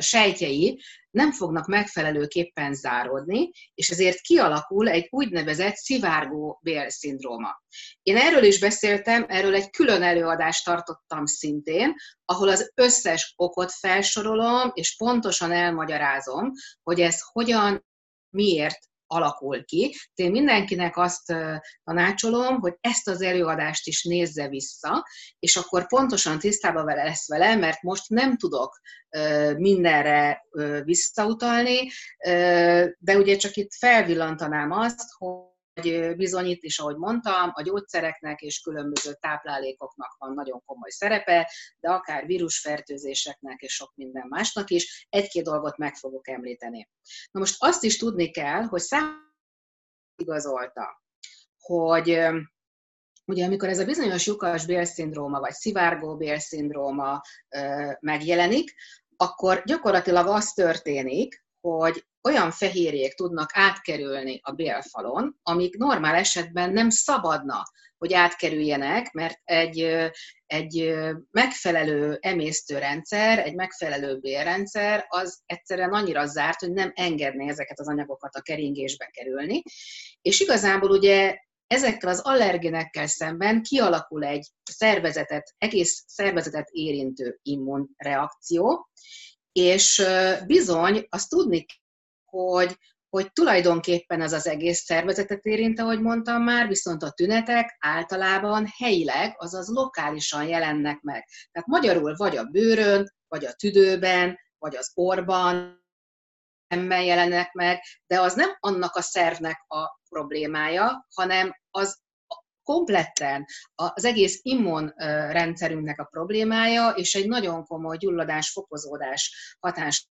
sejtjei 0.00 0.82
nem 1.10 1.32
fognak 1.32 1.66
megfelelőképpen 1.66 2.74
záródni, 2.74 3.50
és 3.74 3.90
ezért 3.90 4.20
kialakul 4.20 4.88
egy 4.88 5.06
úgynevezett 5.10 5.74
szivárgó 5.74 6.60
bélszindróma. 6.62 7.62
Én 8.02 8.16
erről 8.16 8.42
is 8.42 8.58
beszéltem, 8.58 9.24
erről 9.28 9.54
egy 9.54 9.70
külön 9.70 10.02
előadást 10.02 10.64
tartottam 10.64 11.26
szintén, 11.26 11.94
ahol 12.24 12.48
az 12.48 12.72
összes 12.74 13.32
okot 13.36 13.72
felsorolom, 13.72 14.70
és 14.74 14.96
pontosan 14.96 15.52
elmagyarázom, 15.52 16.52
hogy 16.82 17.00
ez 17.00 17.20
hogyan, 17.32 17.86
miért 18.30 18.78
alakul 19.12 19.64
ki. 19.64 19.94
Én 20.14 20.30
mindenkinek 20.30 20.96
azt 20.96 21.34
tanácsolom, 21.84 22.60
hogy 22.60 22.74
ezt 22.80 23.08
az 23.08 23.22
előadást 23.22 23.86
is 23.86 24.04
nézze 24.04 24.48
vissza, 24.48 25.06
és 25.38 25.56
akkor 25.56 25.86
pontosan 25.86 26.38
tisztában 26.38 26.84
vele 26.84 27.04
lesz 27.04 27.28
vele, 27.28 27.56
mert 27.56 27.82
most 27.82 28.08
nem 28.08 28.36
tudok 28.36 28.80
mindenre 29.56 30.42
visszautalni, 30.84 31.90
de 32.98 33.16
ugye 33.16 33.36
csak 33.36 33.56
itt 33.56 33.74
felvillantanám 33.74 34.70
azt, 34.70 35.00
hogy 35.18 35.50
hogy 35.74 36.16
bizonyít 36.16 36.62
is, 36.62 36.78
ahogy 36.78 36.96
mondtam, 36.96 37.50
a 37.52 37.62
gyógyszereknek 37.62 38.40
és 38.40 38.60
különböző 38.60 39.12
táplálékoknak 39.20 40.14
van 40.18 40.34
nagyon 40.34 40.62
komoly 40.64 40.90
szerepe, 40.90 41.50
de 41.80 41.90
akár 41.90 42.26
vírusfertőzéseknek 42.26 43.60
és 43.60 43.74
sok 43.74 43.92
minden 43.94 44.26
másnak 44.28 44.70
is. 44.70 45.06
Egy-két 45.10 45.44
dolgot 45.44 45.76
meg 45.76 45.94
fogok 45.94 46.28
említeni. 46.28 46.88
Na 47.30 47.40
most 47.40 47.56
azt 47.58 47.84
is 47.84 47.96
tudni 47.96 48.30
kell, 48.30 48.62
hogy 48.62 48.80
szám 48.80 49.34
igazolta, 50.16 51.02
hogy 51.58 52.08
ugye 53.26 53.44
amikor 53.44 53.68
ez 53.68 53.78
a 53.78 53.84
bizonyos 53.84 54.26
lyukas 54.26 54.66
bélszindróma, 54.66 55.40
vagy 55.40 55.52
szivárgó 55.52 56.16
bélszindróma 56.16 57.20
megjelenik, 58.00 58.74
akkor 59.16 59.62
gyakorlatilag 59.64 60.26
az 60.26 60.52
történik, 60.52 61.44
hogy 61.60 62.06
olyan 62.22 62.50
fehérjék 62.50 63.14
tudnak 63.14 63.50
átkerülni 63.52 64.40
a 64.42 64.52
bélfalon, 64.52 65.38
amik 65.42 65.76
normál 65.76 66.14
esetben 66.14 66.72
nem 66.72 66.90
szabadna, 66.90 67.62
hogy 67.98 68.12
átkerüljenek, 68.12 69.12
mert 69.12 69.40
egy, 69.44 69.80
egy 70.46 70.94
megfelelő 71.30 72.18
emésztőrendszer, 72.20 73.38
egy 73.38 73.54
megfelelő 73.54 74.18
bélrendszer 74.18 75.06
az 75.08 75.40
egyszerűen 75.46 75.92
annyira 75.92 76.26
zárt, 76.26 76.60
hogy 76.60 76.72
nem 76.72 76.92
engedné 76.94 77.48
ezeket 77.48 77.80
az 77.80 77.88
anyagokat 77.88 78.34
a 78.34 78.40
keringésbe 78.40 79.06
kerülni. 79.06 79.62
És 80.22 80.40
igazából 80.40 80.90
ugye 80.90 81.36
ezekkel 81.66 82.08
az 82.08 82.20
allergenekkel 82.20 83.06
szemben 83.06 83.62
kialakul 83.62 84.24
egy 84.24 84.48
szervezetet, 84.70 85.54
egész 85.58 86.04
szervezetet 86.06 86.68
érintő 86.70 87.38
immunreakció, 87.42 88.90
és 89.52 90.04
bizony 90.46 91.06
azt 91.08 91.28
tudni 91.28 91.64
hogy, 92.32 92.78
hogy 93.08 93.32
tulajdonképpen 93.32 94.20
az 94.20 94.32
az 94.32 94.46
egész 94.46 94.84
szervezetet 94.84 95.44
érint, 95.44 95.80
ahogy 95.80 96.00
mondtam 96.00 96.42
már, 96.42 96.68
viszont 96.68 97.02
a 97.02 97.10
tünetek 97.10 97.76
általában 97.80 98.66
helyileg, 98.76 99.34
azaz 99.36 99.68
lokálisan 99.68 100.44
jelennek 100.46 101.00
meg. 101.00 101.28
Tehát 101.52 101.68
magyarul 101.68 102.14
vagy 102.16 102.36
a 102.36 102.44
bőrön, 102.44 103.12
vagy 103.28 103.44
a 103.44 103.52
tüdőben, 103.52 104.38
vagy 104.58 104.76
az 104.76 104.90
orban, 104.94 105.80
szemben 106.68 107.02
jelennek 107.02 107.52
meg, 107.52 107.80
de 108.06 108.20
az 108.20 108.34
nem 108.34 108.56
annak 108.60 108.96
a 108.96 109.00
szervnek 109.00 109.64
a 109.68 110.00
problémája, 110.08 111.06
hanem 111.14 111.56
az 111.70 112.00
kompletten 112.62 113.44
az 113.74 114.04
egész 114.04 114.40
immunrendszerünknek 114.42 116.00
a 116.00 116.04
problémája, 116.04 116.88
és 116.88 117.14
egy 117.14 117.28
nagyon 117.28 117.64
komoly 117.64 117.96
gyulladás, 117.96 118.50
fokozódás 118.50 119.56
hatás 119.60 120.11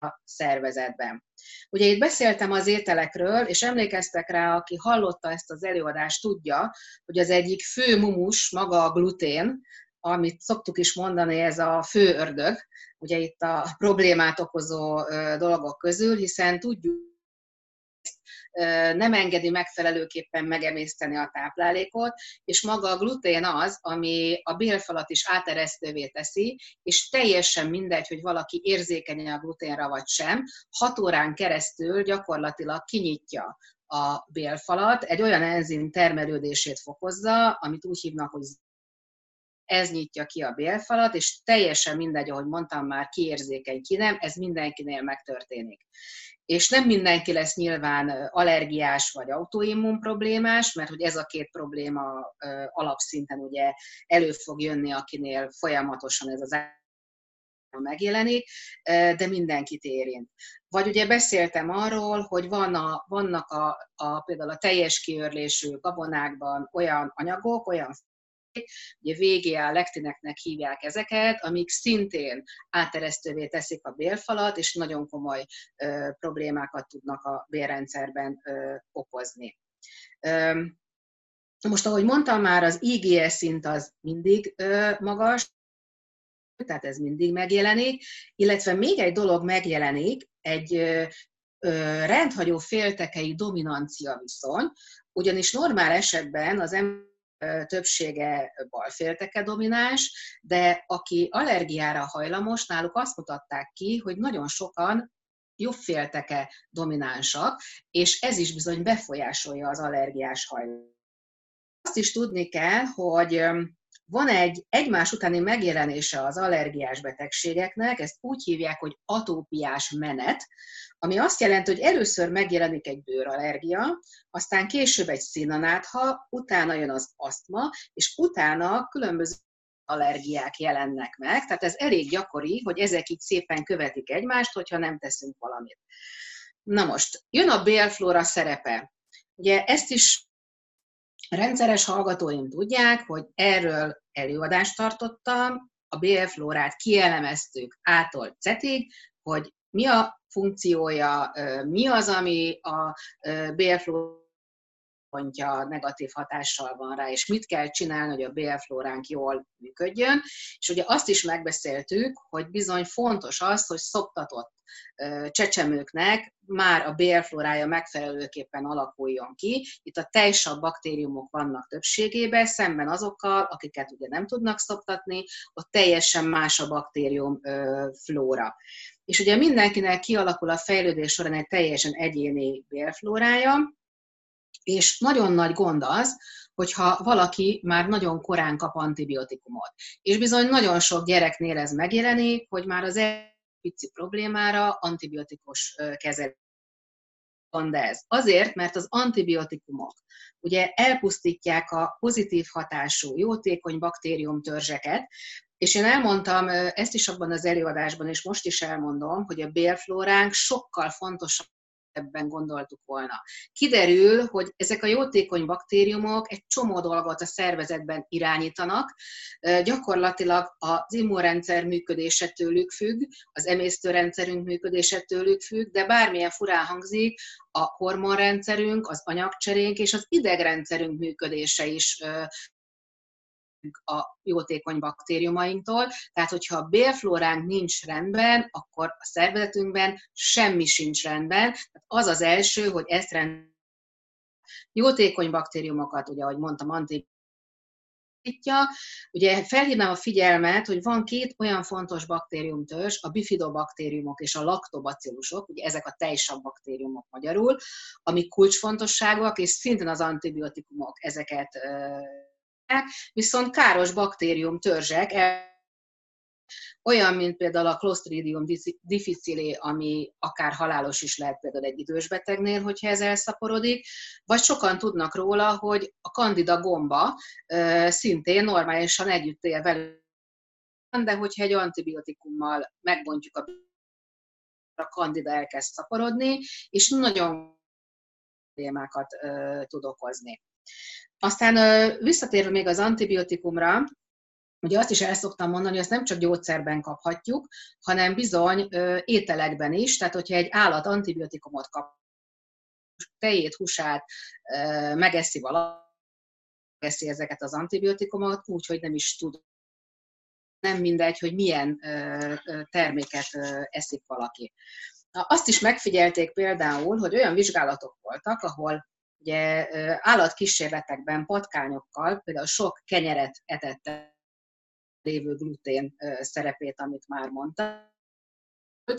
a 0.00 0.20
szervezetben. 0.24 1.24
Ugye 1.70 1.86
itt 1.86 1.98
beszéltem 1.98 2.52
az 2.52 2.66
ételekről, 2.66 3.46
és 3.46 3.62
emlékeztek 3.62 4.30
rá, 4.30 4.56
aki 4.56 4.76
hallotta 4.76 5.30
ezt 5.30 5.50
az 5.50 5.64
előadást, 5.64 6.22
tudja, 6.22 6.74
hogy 7.04 7.18
az 7.18 7.30
egyik 7.30 7.62
fő 7.62 7.98
mumus 7.98 8.50
maga 8.50 8.84
a 8.84 8.92
glutén, 8.92 9.60
amit 10.00 10.40
szoktuk 10.40 10.78
is 10.78 10.94
mondani, 10.94 11.40
ez 11.40 11.58
a 11.58 11.82
fő 11.82 12.14
ördög, 12.14 12.56
ugye 12.98 13.18
itt 13.18 13.40
a 13.40 13.74
problémát 13.78 14.40
okozó 14.40 15.02
dolgok 15.38 15.78
közül, 15.78 16.16
hiszen 16.16 16.60
tudjuk, 16.60 17.09
nem 18.96 19.12
engedi 19.12 19.50
megfelelőképpen 19.50 20.44
megemészteni 20.44 21.16
a 21.16 21.30
táplálékot, 21.32 22.12
és 22.44 22.62
maga 22.62 22.90
a 22.90 22.96
glutén 22.96 23.44
az, 23.44 23.78
ami 23.80 24.40
a 24.42 24.54
bélfalat 24.54 25.10
is 25.10 25.28
áteresztővé 25.28 26.08
teszi, 26.08 26.58
és 26.82 27.08
teljesen 27.08 27.66
mindegy, 27.66 28.08
hogy 28.08 28.20
valaki 28.20 28.60
érzékeny 28.64 29.30
a 29.30 29.38
gluténra 29.38 29.88
vagy 29.88 30.06
sem, 30.06 30.44
hat 30.78 30.98
órán 30.98 31.34
keresztül 31.34 32.02
gyakorlatilag 32.02 32.84
kinyitja 32.84 33.58
a 33.86 34.26
bélfalat, 34.32 35.02
egy 35.02 35.22
olyan 35.22 35.42
enzim 35.42 35.90
termelődését 35.90 36.78
fokozza, 36.78 37.50
amit 37.50 37.84
úgy 37.84 38.00
hívnak, 38.00 38.30
hogy 38.30 38.42
ez 39.70 39.90
nyitja 39.90 40.26
ki 40.26 40.42
a 40.42 40.52
bélfalat, 40.52 41.14
és 41.14 41.40
teljesen 41.44 41.96
mindegy, 41.96 42.30
ahogy 42.30 42.46
mondtam 42.46 42.86
már, 42.86 43.08
ki 43.08 43.22
érzékeny, 43.22 43.82
ki 43.82 43.96
nem, 43.96 44.16
ez 44.20 44.34
mindenkinél 44.34 45.02
megtörténik 45.02 45.80
és 46.50 46.68
nem 46.68 46.84
mindenki 46.84 47.32
lesz 47.32 47.56
nyilván 47.56 48.28
allergiás 48.30 49.10
vagy 49.10 49.30
autoimmun 49.30 50.00
problémás, 50.00 50.72
mert 50.74 50.88
hogy 50.88 51.02
ez 51.02 51.16
a 51.16 51.24
két 51.24 51.50
probléma 51.50 52.34
alapszinten 52.70 53.38
ugye 53.38 53.72
elő 54.06 54.32
fog 54.32 54.62
jönni, 54.62 54.92
akinél 54.92 55.50
folyamatosan 55.58 56.30
ez 56.30 56.40
az 56.40 56.56
megjelenik, 57.78 58.48
de 59.16 59.26
mindenkit 59.26 59.82
érint. 59.82 60.30
Vagy 60.68 60.86
ugye 60.86 61.06
beszéltem 61.06 61.70
arról, 61.70 62.20
hogy 62.20 62.48
van 62.48 62.74
a, 62.74 63.04
vannak 63.08 63.50
a, 63.50 63.90
a, 63.94 64.20
például 64.20 64.50
a 64.50 64.56
teljes 64.56 65.00
kiörlésű 65.00 65.76
gabonákban 65.76 66.68
olyan 66.72 67.12
anyagok, 67.14 67.66
olyan 67.66 67.94
ugye 69.00 69.14
VGA 69.14 69.72
lektineknek 69.72 70.36
hívják 70.36 70.82
ezeket, 70.82 71.44
amik 71.44 71.68
szintén 71.68 72.42
áteresztővé 72.70 73.46
teszik 73.46 73.84
a 73.84 73.90
bélfalat, 73.90 74.56
és 74.56 74.74
nagyon 74.74 75.08
komoly 75.08 75.44
ö, 75.76 76.10
problémákat 76.18 76.88
tudnak 76.88 77.24
a 77.24 77.46
bélrendszerben 77.48 78.40
ö, 78.44 78.74
okozni. 78.92 79.58
Ö, 80.20 80.62
most, 81.68 81.86
ahogy 81.86 82.04
mondtam 82.04 82.40
már, 82.40 82.62
az 82.62 82.78
IgE 82.80 83.28
szint 83.28 83.66
az 83.66 83.92
mindig 84.00 84.54
ö, 84.56 84.90
magas, 84.98 85.52
tehát 86.66 86.84
ez 86.84 86.98
mindig 86.98 87.32
megjelenik, 87.32 88.04
illetve 88.34 88.72
még 88.72 88.98
egy 88.98 89.12
dolog 89.12 89.44
megjelenik, 89.44 90.28
egy 90.40 90.74
ö, 90.74 91.04
rendhagyó 92.06 92.58
féltekei 92.58 93.34
dominancia 93.34 94.18
viszony, 94.20 94.70
ugyanis 95.12 95.52
normál 95.52 95.92
esetben 95.92 96.60
az 96.60 96.72
ember 96.72 97.08
többsége 97.66 98.52
balfélteke 98.68 99.42
domináns, 99.42 100.38
de 100.42 100.84
aki 100.86 101.28
allergiára 101.30 102.06
hajlamos, 102.06 102.66
náluk 102.66 102.96
azt 102.96 103.16
mutatták 103.16 103.72
ki, 103.72 103.96
hogy 103.96 104.16
nagyon 104.16 104.48
sokan 104.48 105.12
jobbfélteke 105.56 106.52
dominánsak, 106.70 107.60
és 107.90 108.20
ez 108.20 108.38
is 108.38 108.54
bizony 108.54 108.82
befolyásolja 108.82 109.68
az 109.68 109.80
allergiás 109.80 110.46
hajlamost. 110.46 110.98
Azt 111.82 111.96
is 111.96 112.12
tudni 112.12 112.48
kell, 112.48 112.84
hogy 112.84 113.42
van 114.10 114.28
egy 114.28 114.64
egymás 114.68 115.12
utáni 115.12 115.38
megjelenése 115.38 116.26
az 116.26 116.38
allergiás 116.38 117.00
betegségeknek, 117.00 117.98
ezt 117.98 118.16
úgy 118.20 118.42
hívják, 118.42 118.80
hogy 118.80 118.98
atópiás 119.04 119.90
menet, 119.90 120.46
ami 120.98 121.18
azt 121.18 121.40
jelenti, 121.40 121.70
hogy 121.70 121.80
először 121.80 122.30
megjelenik 122.30 122.86
egy 122.86 123.02
bőrallergia, 123.02 123.98
aztán 124.30 124.68
később 124.68 125.08
egy 125.08 125.20
színanátha, 125.20 126.26
utána 126.30 126.74
jön 126.74 126.90
az 126.90 127.12
asztma, 127.16 127.70
és 127.92 128.14
utána 128.16 128.88
különböző 128.88 129.34
allergiák 129.84 130.58
jelennek 130.58 131.16
meg, 131.16 131.46
tehát 131.46 131.62
ez 131.62 131.74
elég 131.76 132.10
gyakori, 132.10 132.62
hogy 132.64 132.78
ezek 132.78 133.08
így 133.08 133.20
szépen 133.20 133.64
követik 133.64 134.10
egymást, 134.10 134.52
hogyha 134.52 134.78
nem 134.78 134.98
teszünk 134.98 135.36
valamit. 135.38 135.78
Na 136.62 136.84
most, 136.84 137.24
jön 137.30 137.50
a 137.50 137.62
bélflóra 137.62 138.22
szerepe. 138.22 138.92
Ugye 139.34 139.64
ezt 139.64 139.90
is 139.90 140.29
rendszeres 141.36 141.84
hallgatóim 141.84 142.48
tudják, 142.48 143.06
hogy 143.06 143.26
erről 143.34 143.96
előadást 144.12 144.76
tartottam, 144.76 145.70
a 145.88 145.98
bélflórát 145.98 146.76
kielemeztük 146.76 147.78
ától 147.82 148.36
cetig, 148.40 148.92
hogy 149.22 149.54
mi 149.70 149.86
a 149.86 150.22
funkciója, 150.28 151.32
mi 151.64 151.86
az, 151.86 152.08
ami 152.08 152.60
a 152.60 152.94
bélflóra 153.54 154.18
pontja 155.10 155.64
negatív 155.64 156.10
hatással 156.12 156.76
van 156.76 156.96
rá, 156.96 157.10
és 157.10 157.26
mit 157.26 157.46
kell 157.46 157.68
csinálni, 157.70 158.12
hogy 158.12 158.22
a 158.22 158.30
bélflóránk 158.30 159.06
jól 159.06 159.46
működjön. 159.56 160.22
És 160.58 160.68
ugye 160.68 160.84
azt 160.86 161.08
is 161.08 161.22
megbeszéltük, 161.22 162.18
hogy 162.28 162.50
bizony 162.50 162.84
fontos 162.84 163.40
az, 163.40 163.66
hogy 163.66 163.78
szoptatott 163.78 164.52
csecsemőknek 165.30 166.34
már 166.46 166.86
a 166.86 166.92
bélflórája 166.92 167.66
megfelelőképpen 167.66 168.64
alakuljon 168.64 169.34
ki. 169.34 169.66
Itt 169.82 169.96
a 169.96 170.08
tejsabb 170.10 170.60
baktériumok 170.60 171.30
vannak 171.30 171.68
többségében, 171.68 172.46
szemben 172.46 172.88
azokkal, 172.88 173.42
akiket 173.42 173.90
ugye 173.90 174.08
nem 174.08 174.26
tudnak 174.26 174.58
szoptatni, 174.58 175.24
ott 175.52 175.68
teljesen 175.70 176.24
más 176.24 176.60
a 176.60 176.68
baktérium 176.68 177.40
flóra. 178.04 178.56
És 179.04 179.20
ugye 179.20 179.36
mindenkinek 179.36 180.00
kialakul 180.00 180.50
a 180.50 180.56
fejlődés 180.56 181.12
során 181.12 181.32
egy 181.34 181.46
teljesen 181.46 181.92
egyéni 181.92 182.64
bélflórája, 182.68 183.78
és 184.62 184.98
nagyon 184.98 185.32
nagy 185.32 185.52
gond 185.52 185.82
az, 185.86 186.16
hogyha 186.54 187.00
valaki 187.02 187.60
már 187.62 187.88
nagyon 187.88 188.20
korán 188.20 188.56
kap 188.56 188.76
antibiotikumot. 188.76 189.72
És 190.02 190.18
bizony 190.18 190.48
nagyon 190.48 190.80
sok 190.80 191.06
gyereknél 191.06 191.58
ez 191.58 191.72
megjelenik, 191.72 192.46
hogy 192.48 192.66
már 192.66 192.84
az 192.84 192.96
pici 193.60 193.90
problémára 193.90 194.70
antibiotikus 194.70 195.76
kezelés 195.96 196.38
van 197.50 197.74
ez? 197.74 198.00
Azért, 198.06 198.54
mert 198.54 198.76
az 198.76 198.86
antibiotikumok 198.88 199.94
ugye 200.40 200.68
elpusztítják 200.74 201.70
a 201.70 201.96
pozitív 202.00 202.46
hatású, 202.50 203.18
jótékony 203.18 203.78
baktériumtörzseket, 203.78 205.08
és 205.58 205.74
én 205.74 205.84
elmondtam 205.84 206.48
ezt 206.48 206.94
is 206.94 207.08
abban 207.08 207.30
az 207.32 207.44
előadásban, 207.44 208.08
és 208.08 208.22
most 208.22 208.46
is 208.46 208.62
elmondom, 208.62 209.24
hogy 209.24 209.40
a 209.40 209.50
bélflóránk 209.50 210.32
sokkal 210.32 210.90
fontosabb 210.90 211.46
ebben 211.92 212.28
gondoltuk 212.28 212.80
volna. 212.84 213.22
Kiderül, 213.52 214.26
hogy 214.26 214.52
ezek 214.56 214.82
a 214.82 214.86
jótékony 214.86 215.46
baktériumok 215.46 216.32
egy 216.32 216.44
csomó 216.46 216.80
dolgot 216.80 217.20
a 217.20 217.26
szervezetben 217.26 218.06
irányítanak, 218.08 218.94
gyakorlatilag 219.64 220.54
az 220.58 220.94
immunrendszer 220.94 221.64
működése 221.64 222.28
tőlük 222.28 222.70
függ, 222.70 223.02
az 223.32 223.46
emésztőrendszerünk 223.46 224.46
működése 224.46 225.00
tőlük 225.00 225.40
függ, 225.40 225.70
de 225.70 225.86
bármilyen 225.86 226.30
furán 226.30 226.64
hangzik, 226.64 227.20
a 227.50 227.64
hormonrendszerünk, 227.64 228.88
az 228.88 229.02
anyagcserénk 229.04 229.78
és 229.78 229.92
az 229.92 230.06
idegrendszerünk 230.08 230.98
működése 230.98 231.66
is 231.66 232.02
a 233.84 234.18
jótékony 234.22 234.78
baktériumainktól. 234.78 235.86
Tehát, 236.12 236.30
hogyha 236.30 236.56
a 236.56 236.62
bélflóránk 236.62 237.46
nincs 237.46 237.84
rendben, 237.84 238.48
akkor 238.50 238.86
a 238.98 239.04
szervezetünkben 239.04 239.98
semmi 240.12 240.64
sincs 240.64 241.02
rendben. 241.02 241.52
Tehát 241.52 241.84
az 241.86 242.06
az 242.06 242.22
első, 242.22 242.68
hogy 242.68 242.84
ezt 242.88 243.10
rend 243.12 243.48
jótékony 244.72 245.30
baktériumokat, 245.30 246.08
ugye, 246.08 246.22
ahogy 246.22 246.38
mondtam, 246.38 246.70
anti 246.70 247.08
Ugye 249.12 249.44
felhívnám 249.44 249.90
a 249.90 249.96
figyelmet, 249.96 250.66
hogy 250.66 250.82
van 250.82 251.04
két 251.04 251.34
olyan 251.38 251.62
fontos 251.62 252.06
baktériumtörzs, 252.06 253.02
a 253.02 253.08
bifidobakteriumok 253.08 254.20
és 254.20 254.34
a 254.34 254.42
laktobacillusok, 254.42 255.48
ugye 255.48 255.64
ezek 255.64 255.86
a 255.86 255.94
tejsabb 255.98 256.42
baktériumok 256.42 257.06
magyarul, 257.10 257.56
amik 258.02 258.28
kulcsfontosságúak, 258.28 259.38
és 259.38 259.50
szintén 259.50 259.88
az 259.88 260.00
antibiotikumok 260.00 261.04
ezeket 261.04 261.48
viszont 263.12 263.50
káros 263.50 263.92
baktérium 263.92 264.58
törzsek, 264.58 265.12
olyan, 266.82 267.14
mint 267.14 267.36
például 267.36 267.66
a 267.66 267.76
Clostridium 267.76 268.44
difficile, 268.80 269.56
ami 269.58 270.12
akár 270.18 270.52
halálos 270.52 271.02
is 271.02 271.18
lehet 271.18 271.40
például 271.40 271.64
egy 271.64 271.78
idős 271.78 272.08
betegnél, 272.08 272.62
hogyha 272.62 272.88
ez 272.88 273.00
elszaporodik, 273.00 273.86
vagy 274.24 274.40
sokan 274.40 274.78
tudnak 274.78 275.14
róla, 275.14 275.56
hogy 275.56 275.94
a 276.00 276.10
kandida 276.10 276.60
gomba 276.60 277.18
szintén 277.86 278.44
normálisan 278.44 279.08
együtt 279.08 279.42
él 279.42 279.62
velünk, 279.62 279.98
de 281.04 281.16
hogyha 281.16 281.42
egy 281.42 281.52
antibiotikummal 281.52 282.72
megbontjuk 282.80 283.36
a 283.36 283.44
a 284.80 284.88
kandida 284.88 285.30
elkezd 285.30 285.72
szaporodni, 285.72 286.38
és 286.68 286.88
nagyon 286.88 287.58
problémákat 288.54 289.06
tud 289.66 289.84
okozni. 289.84 290.42
Aztán 291.18 291.96
visszatérve 292.02 292.50
még 292.50 292.66
az 292.66 292.78
antibiotikumra, 292.78 293.84
Ugye 294.62 294.78
azt 294.78 294.90
is 294.90 295.00
el 295.00 295.14
szoktam 295.14 295.50
mondani, 295.50 295.70
hogy 295.70 295.78
ezt 295.78 295.90
nem 295.90 296.04
csak 296.04 296.18
gyógyszerben 296.18 296.80
kaphatjuk, 296.80 297.46
hanem 297.80 298.14
bizony 298.14 298.68
ételekben 299.04 299.72
is. 299.72 299.96
Tehát, 299.96 300.14
hogyha 300.14 300.34
egy 300.34 300.48
állat 300.50 300.86
antibiotikumot 300.86 301.68
kap, 301.68 301.98
tejét, 303.18 303.54
húsát 303.54 304.04
megeszi 304.94 305.40
valaki, 305.40 305.88
megeszi 306.78 307.08
ezeket 307.08 307.42
az 307.42 307.54
antibiotikumot, 307.54 308.48
úgyhogy 308.48 308.80
nem 308.80 308.94
is 308.94 309.16
tud. 309.16 309.42
Nem 310.60 310.80
mindegy, 310.80 311.18
hogy 311.18 311.34
milyen 311.34 311.78
terméket 312.70 313.28
eszik 313.70 314.02
valaki. 314.06 314.52
Azt 315.10 315.48
is 315.48 315.60
megfigyelték 315.60 316.32
például, 316.32 316.98
hogy 316.98 317.14
olyan 317.14 317.34
vizsgálatok 317.34 317.98
voltak, 318.00 318.42
ahol 318.42 318.89
ugye 319.20 319.68
állatkísérletekben 320.00 321.26
patkányokkal 321.26 322.20
például 322.24 322.46
sok 322.46 322.80
kenyeret 322.84 323.42
etette 323.44 324.14
lévő 325.02 325.34
glutén 325.34 325.94
szerepét, 326.20 326.80
amit 326.80 327.08
már 327.08 327.28
mondtam, 327.28 327.88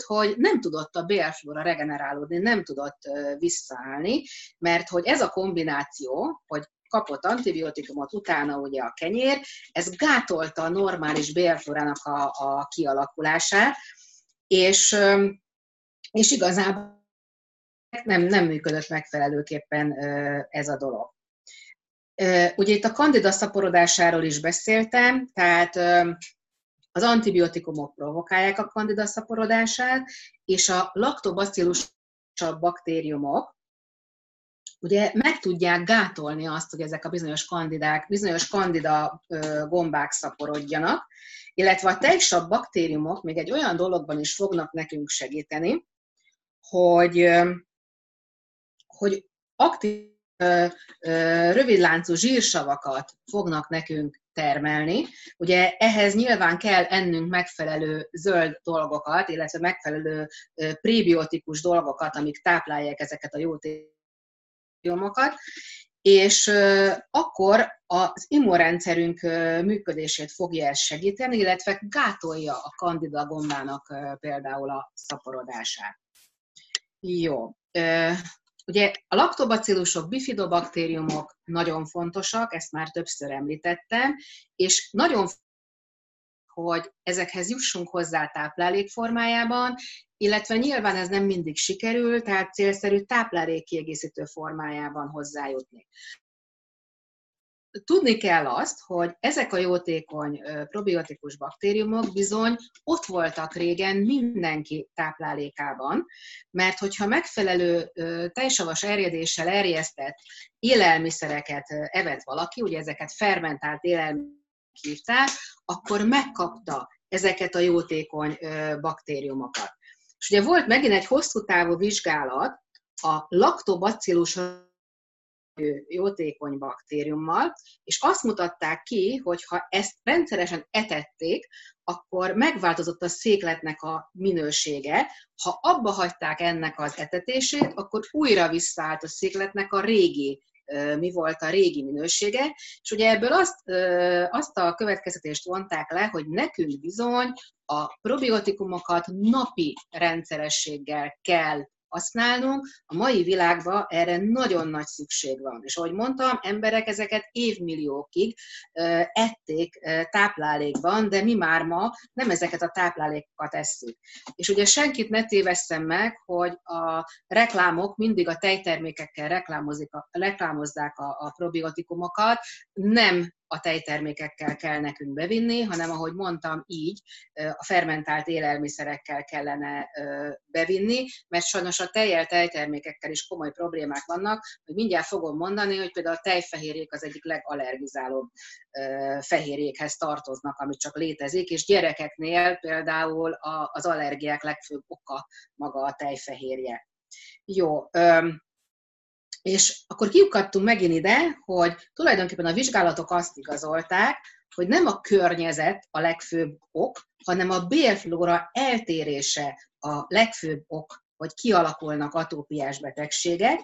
hogy 0.04 0.34
nem 0.36 0.60
tudott 0.60 0.96
a 0.96 1.02
bélflóra 1.02 1.62
regenerálódni, 1.62 2.38
nem 2.38 2.64
tudott 2.64 2.98
visszaállni, 3.38 4.22
mert 4.58 4.88
hogy 4.88 5.06
ez 5.06 5.20
a 5.20 5.28
kombináció, 5.28 6.42
hogy 6.46 6.62
kapott 6.88 7.24
antibiotikumot, 7.24 8.12
utána 8.12 8.56
ugye 8.56 8.82
a 8.82 8.92
kenyér, 8.92 9.40
ez 9.72 9.96
gátolta 9.96 10.62
a 10.62 10.68
normális 10.68 11.32
bélflórának 11.32 12.04
a, 12.04 12.24
a 12.24 12.66
kialakulását, 12.66 13.76
és, 14.46 14.96
és 16.10 16.30
igazából 16.30 17.01
nem, 18.04 18.22
nem 18.22 18.46
működött 18.46 18.88
megfelelőképpen 18.88 19.92
ez 20.50 20.68
a 20.68 20.76
dolog. 20.76 21.10
Ugye 22.56 22.74
itt 22.74 22.84
a 22.84 22.92
kandida 22.92 23.30
szaporodásáról 23.30 24.22
is 24.22 24.40
beszéltem, 24.40 25.28
tehát 25.32 25.76
az 26.92 27.02
antibiotikumok 27.02 27.94
provokálják 27.94 28.58
a 28.58 28.66
kandida 28.66 29.06
szaporodását, 29.06 30.10
és 30.44 30.68
a 30.68 30.90
laktobacillus 30.92 31.90
baktériumok, 32.60 33.56
ugye 34.80 35.10
meg 35.14 35.38
tudják 35.38 35.84
gátolni 35.84 36.46
azt, 36.46 36.70
hogy 36.70 36.80
ezek 36.80 37.04
a 37.04 37.08
bizonyos 37.08 37.44
kandidák, 37.44 38.06
bizonyos 38.08 38.48
kandida 38.48 39.22
gombák 39.68 40.12
szaporodjanak, 40.12 41.06
illetve 41.54 41.90
a 41.90 41.98
tejsabb 41.98 42.48
baktériumok 42.48 43.22
még 43.22 43.36
egy 43.38 43.50
olyan 43.50 43.76
dologban 43.76 44.18
is 44.18 44.34
fognak 44.34 44.72
nekünk 44.72 45.08
segíteni, 45.08 45.86
hogy 46.60 47.16
hogy 48.96 49.24
aktív 49.56 50.10
rövidláncú 51.52 52.14
zsírsavakat 52.14 53.12
fognak 53.30 53.68
nekünk 53.68 54.20
termelni. 54.32 55.04
Ugye 55.36 55.70
ehhez 55.76 56.14
nyilván 56.14 56.58
kell 56.58 56.84
ennünk 56.84 57.30
megfelelő 57.30 58.08
zöld 58.12 58.60
dolgokat, 58.62 59.28
illetve 59.28 59.58
megfelelő 59.58 60.28
prébiotikus 60.80 61.62
dolgokat, 61.62 62.16
amik 62.16 62.42
táplálják 62.42 63.00
ezeket 63.00 63.34
a 63.34 63.38
jó 63.38 63.56
témokat, 64.80 65.34
és 66.00 66.50
akkor 67.10 67.66
az 67.86 68.24
immunrendszerünk 68.28 69.20
működését 69.64 70.32
fogja 70.32 70.68
ez 70.68 70.78
segíteni, 70.78 71.36
illetve 71.36 71.80
gátolja 71.88 72.54
a 72.54 72.74
kandida 72.76 73.26
gombának 73.26 73.94
például 74.20 74.70
a 74.70 74.92
szaporodását. 74.94 76.00
Jó. 77.00 77.50
Ugye 78.66 78.92
a 79.08 79.14
laktobacillusok, 79.14 80.08
bifidobaktériumok 80.08 81.36
nagyon 81.44 81.86
fontosak, 81.86 82.54
ezt 82.54 82.72
már 82.72 82.90
többször 82.90 83.30
említettem, 83.30 84.16
és 84.56 84.88
nagyon 84.92 85.26
hogy 86.52 86.92
ezekhez 87.02 87.50
jussunk 87.50 87.88
hozzá 87.88 88.26
táplálék 88.26 88.88
formájában, 88.88 89.74
illetve 90.16 90.56
nyilván 90.56 90.96
ez 90.96 91.08
nem 91.08 91.24
mindig 91.24 91.56
sikerül, 91.56 92.22
tehát 92.22 92.54
célszerű 92.54 93.00
táplálékkiegészítő 93.00 94.24
formájában 94.24 95.08
hozzájutni. 95.08 95.86
Tudni 97.84 98.16
kell 98.16 98.46
azt, 98.46 98.80
hogy 98.86 99.16
ezek 99.20 99.52
a 99.52 99.58
jótékony 99.58 100.42
probiotikus 100.68 101.36
baktériumok 101.36 102.12
bizony 102.12 102.56
ott 102.84 103.04
voltak 103.04 103.54
régen 103.54 103.96
mindenki 103.96 104.88
táplálékában, 104.94 106.06
mert 106.50 106.78
hogyha 106.78 107.06
megfelelő 107.06 107.90
tejsavas 108.32 108.82
erjedéssel 108.82 109.48
erjesztett 109.48 110.14
élelmiszereket 110.58 111.64
evett 111.90 112.22
valaki, 112.24 112.62
ugye 112.62 112.78
ezeket 112.78 113.12
fermentált 113.12 113.82
élelmiszereket 113.82 114.40
hívták, 114.80 115.28
akkor 115.64 116.06
megkapta 116.06 116.88
ezeket 117.08 117.54
a 117.54 117.58
jótékony 117.58 118.38
baktériumokat. 118.80 119.70
És 120.18 120.30
ugye 120.30 120.42
volt 120.42 120.66
megint 120.66 120.92
egy 120.92 121.06
hosszú 121.06 121.44
távú 121.44 121.76
vizsgálat 121.76 122.60
a 123.02 123.24
laktobacillus 123.28 124.38
jótékony 125.88 126.58
baktériummal, 126.58 127.52
és 127.84 127.98
azt 128.02 128.22
mutatták 128.22 128.82
ki, 128.82 129.16
hogy 129.16 129.44
ha 129.44 129.66
ezt 129.68 129.94
rendszeresen 130.02 130.66
etették, 130.70 131.46
akkor 131.84 132.34
megváltozott 132.34 133.02
a 133.02 133.08
székletnek 133.08 133.82
a 133.82 134.10
minősége. 134.12 135.06
Ha 135.42 135.58
abba 135.62 135.90
hagyták 135.90 136.40
ennek 136.40 136.80
az 136.80 136.98
etetését, 136.98 137.72
akkor 137.74 138.02
újra 138.10 138.48
visszaállt 138.48 139.02
a 139.02 139.08
székletnek 139.08 139.72
a 139.72 139.80
régi 139.80 140.42
mi 140.98 141.12
volt 141.12 141.42
a 141.42 141.50
régi 141.50 141.82
minősége, 141.82 142.56
és 142.82 142.90
ugye 142.90 143.10
ebből 143.10 143.32
azt, 143.32 143.70
azt 144.30 144.58
a 144.58 144.74
következtetést 144.74 145.44
vonták 145.44 145.90
le, 145.92 146.06
hogy 146.06 146.28
nekünk 146.28 146.80
bizony 146.80 147.32
a 147.64 147.98
probiotikumokat 148.00 149.06
napi 149.06 149.74
rendszerességgel 149.90 151.18
kell 151.22 151.60
használnunk. 151.92 152.66
A 152.86 152.94
mai 152.94 153.22
világban 153.22 153.84
erre 153.88 154.16
nagyon 154.16 154.68
nagy 154.68 154.86
szükség 154.86 155.40
van. 155.40 155.60
És 155.64 155.76
ahogy 155.76 155.92
mondtam, 155.92 156.38
emberek 156.42 156.86
ezeket 156.86 157.28
évmilliókig 157.32 158.36
ették 159.12 159.78
táplálékban, 160.10 161.08
de 161.08 161.22
mi 161.22 161.34
már 161.34 161.62
ma 161.62 161.90
nem 162.12 162.30
ezeket 162.30 162.62
a 162.62 162.68
táplálékokat 162.68 163.54
esszük. 163.54 163.98
És 164.34 164.48
ugye 164.48 164.64
senkit 164.64 165.08
ne 165.08 165.24
tévesszem 165.24 165.82
meg, 165.82 166.20
hogy 166.24 166.52
a 166.62 167.04
reklámok 167.26 167.96
mindig 167.96 168.28
a 168.28 168.36
tejtermékekkel 168.36 169.28
reklámozik, 169.28 169.90
reklámozzák 170.10 170.98
a, 170.98 171.16
a 171.18 171.32
probiotikumokat, 171.36 172.38
nem 172.72 173.32
a 173.52 173.60
tejtermékekkel 173.60 174.56
kell 174.56 174.80
nekünk 174.80 175.12
bevinni, 175.12 175.62
hanem 175.62 175.90
ahogy 175.90 176.14
mondtam, 176.14 176.64
így 176.66 177.00
a 177.32 177.64
fermentált 177.64 178.26
élelmiszerekkel 178.26 179.24
kellene 179.24 179.90
bevinni, 180.46 181.04
mert 181.28 181.44
sajnos 181.44 181.80
a 181.80 181.86
tejjel, 181.86 182.26
tejtermékekkel 182.26 183.10
is 183.10 183.26
komoly 183.26 183.50
problémák 183.50 184.04
vannak, 184.04 184.44
hogy 184.64 184.74
mindjárt 184.74 185.06
fogom 185.06 185.36
mondani, 185.36 185.76
hogy 185.76 185.92
például 185.92 186.16
a 186.16 186.22
tejfehérjék 186.22 186.92
az 186.92 187.04
egyik 187.04 187.24
legallergizálóbb 187.24 188.28
fehérjékhez 189.20 189.96
tartoznak, 189.96 190.58
amit 190.58 190.80
csak 190.80 190.96
létezik, 190.96 191.48
és 191.50 191.64
gyerekeknél 191.64 192.56
például 192.56 193.32
az 193.72 193.86
allergiák 193.86 194.42
legfőbb 194.42 194.82
oka 194.86 195.26
maga 195.54 195.84
a 195.84 195.94
tejfehérje. 195.98 196.86
Jó, 197.44 197.88
és 199.42 199.84
akkor 199.86 200.08
kiukadtunk 200.08 200.64
megint 200.64 200.94
ide, 200.94 201.38
hogy 201.44 201.74
tulajdonképpen 201.94 202.46
a 202.46 202.52
vizsgálatok 202.52 203.10
azt 203.10 203.36
igazolták, 203.36 204.16
hogy 204.54 204.68
nem 204.68 204.86
a 204.86 205.00
környezet 205.00 205.86
a 205.90 206.00
legfőbb 206.00 206.58
ok, 206.70 207.00
hanem 207.24 207.50
a 207.50 207.60
bélflóra 207.60 208.50
eltérése 208.52 209.68
a 209.78 210.04
legfőbb 210.06 210.64
ok, 210.66 211.04
hogy 211.16 211.34
kialakulnak 211.34 212.14
atópiás 212.14 212.80
betegségek, 212.80 213.60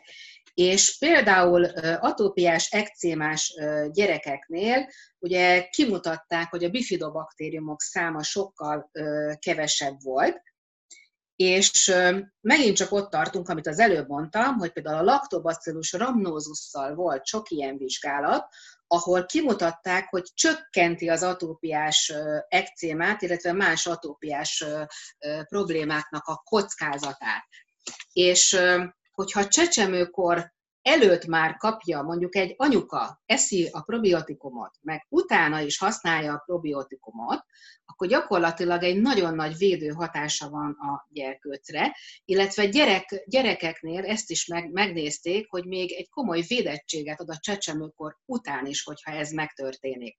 és 0.55 0.99
például 0.99 1.65
atópiás, 2.01 2.71
ekcémás 2.71 3.55
gyerekeknél 3.91 4.89
ugye 5.19 5.69
kimutatták, 5.69 6.51
hogy 6.51 6.65
a 6.65 6.69
bifidobaktériumok 6.69 7.81
száma 7.81 8.23
sokkal 8.23 8.91
kevesebb 9.39 10.03
volt, 10.03 10.43
és 11.39 11.93
megint 12.41 12.77
csak 12.77 12.93
ott 12.93 13.11
tartunk, 13.11 13.49
amit 13.49 13.67
az 13.67 13.79
előbb 13.79 14.09
mondtam, 14.09 14.57
hogy 14.57 14.73
például 14.73 14.99
a 14.99 15.13
laktobacillus 15.13 15.93
rhamnosusszal 15.93 16.95
volt 16.95 17.27
sok 17.27 17.51
ilyen 17.51 17.77
vizsgálat, 17.77 18.49
ahol 18.87 19.27
kimutatták, 19.27 20.09
hogy 20.09 20.23
csökkenti 20.35 21.09
az 21.09 21.23
atópiás 21.23 22.13
ekcémát, 22.49 23.23
illetve 23.23 23.53
más 23.53 23.87
atópiás 23.87 24.65
problémáknak 25.49 26.25
a 26.27 26.43
kockázatát. 26.45 27.47
És 28.13 28.61
hogyha 29.13 29.49
csecsemőkor 29.49 30.53
előtt 30.89 31.27
már 31.27 31.57
kapja 31.57 32.03
mondjuk 32.03 32.37
egy 32.37 32.55
anyuka, 32.57 33.23
eszi 33.27 33.69
a 33.73 33.83
probiotikumot, 33.83 34.71
meg 34.81 35.07
utána 35.09 35.61
is 35.61 35.79
használja 35.79 36.33
a 36.33 36.43
probiotikumot, 36.47 37.45
akkor 37.85 38.09
gyakorlatilag 38.09 38.83
egy 38.83 39.01
nagyon 39.01 39.35
nagy 39.35 39.57
védő 39.57 39.89
hatása 39.89 40.49
van 40.49 40.71
a 40.71 41.07
gyerkőcre, 41.09 41.97
illetve 42.25 42.67
gyerek, 42.67 43.25
gyerekeknél 43.27 44.05
ezt 44.05 44.31
is 44.31 44.47
meg, 44.47 44.73
megnézték, 44.73 45.51
hogy 45.51 45.67
még 45.67 45.93
egy 45.93 46.09
komoly 46.09 46.45
védettséget 46.49 47.21
ad 47.21 47.31
a 47.31 47.39
csecsemőkor 47.41 48.17
után 48.25 48.67
is, 48.67 48.83
hogyha 48.83 49.11
ez 49.11 49.31
megtörténik. 49.31 50.19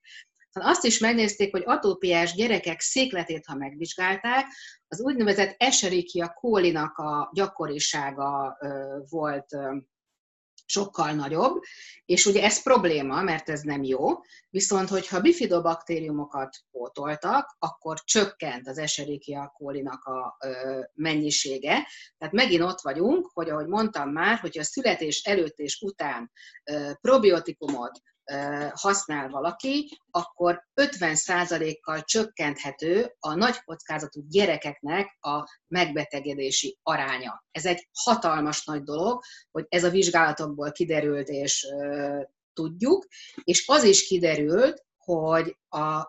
Azt 0.51 0.85
is 0.85 0.99
megnézték, 0.99 1.51
hogy 1.51 1.63
atópiás 1.65 2.33
gyerekek 2.33 2.79
székletét, 2.79 3.45
ha 3.45 3.55
megvizsgálták, 3.55 4.45
az 4.87 5.01
úgynevezett 5.01 5.55
Escherichia 5.57 6.33
kólinak 6.33 6.97
a 6.97 7.31
gyakorisága 7.33 8.57
volt 9.09 9.57
sokkal 10.69 11.11
nagyobb, 11.11 11.61
és 12.05 12.25
ugye 12.25 12.43
ez 12.43 12.63
probléma, 12.63 13.21
mert 13.21 13.49
ez 13.49 13.61
nem 13.61 13.83
jó, 13.83 14.07
viszont 14.49 14.89
hogyha 14.89 15.21
bifidobaktériumokat 15.21 16.57
pótoltak, 16.71 17.55
akkor 17.59 17.99
csökkent 18.03 18.67
az 18.67 18.77
Escherichia 18.77 19.53
kólinak 19.57 20.03
a 20.03 20.37
mennyisége. 20.93 21.87
Tehát 22.17 22.33
megint 22.33 22.63
ott 22.63 22.81
vagyunk, 22.81 23.29
hogy 23.33 23.49
ahogy 23.49 23.67
mondtam 23.67 24.09
már, 24.09 24.39
hogy 24.39 24.57
a 24.57 24.63
születés 24.63 25.23
előtt 25.23 25.57
és 25.57 25.81
után 25.81 26.31
probiotikumot 27.01 28.01
használ 28.73 29.29
valaki, 29.29 29.99
akkor 30.11 30.67
50%-kal 30.75 32.03
csökkenthető 32.03 33.15
a 33.19 33.33
nagy 33.33 33.63
kockázatú 33.63 34.21
gyerekeknek 34.27 35.17
a 35.19 35.47
megbetegedési 35.67 36.77
aránya. 36.83 37.43
Ez 37.51 37.65
egy 37.65 37.89
hatalmas 38.03 38.65
nagy 38.65 38.83
dolog, 38.83 39.21
hogy 39.51 39.65
ez 39.69 39.83
a 39.83 39.89
vizsgálatokból 39.89 40.71
kiderült 40.71 41.27
és 41.27 41.65
tudjuk, 42.53 43.07
és 43.43 43.67
az 43.67 43.83
is 43.83 44.07
kiderült, 44.07 44.83
hogy 44.97 45.57
a 45.69 46.07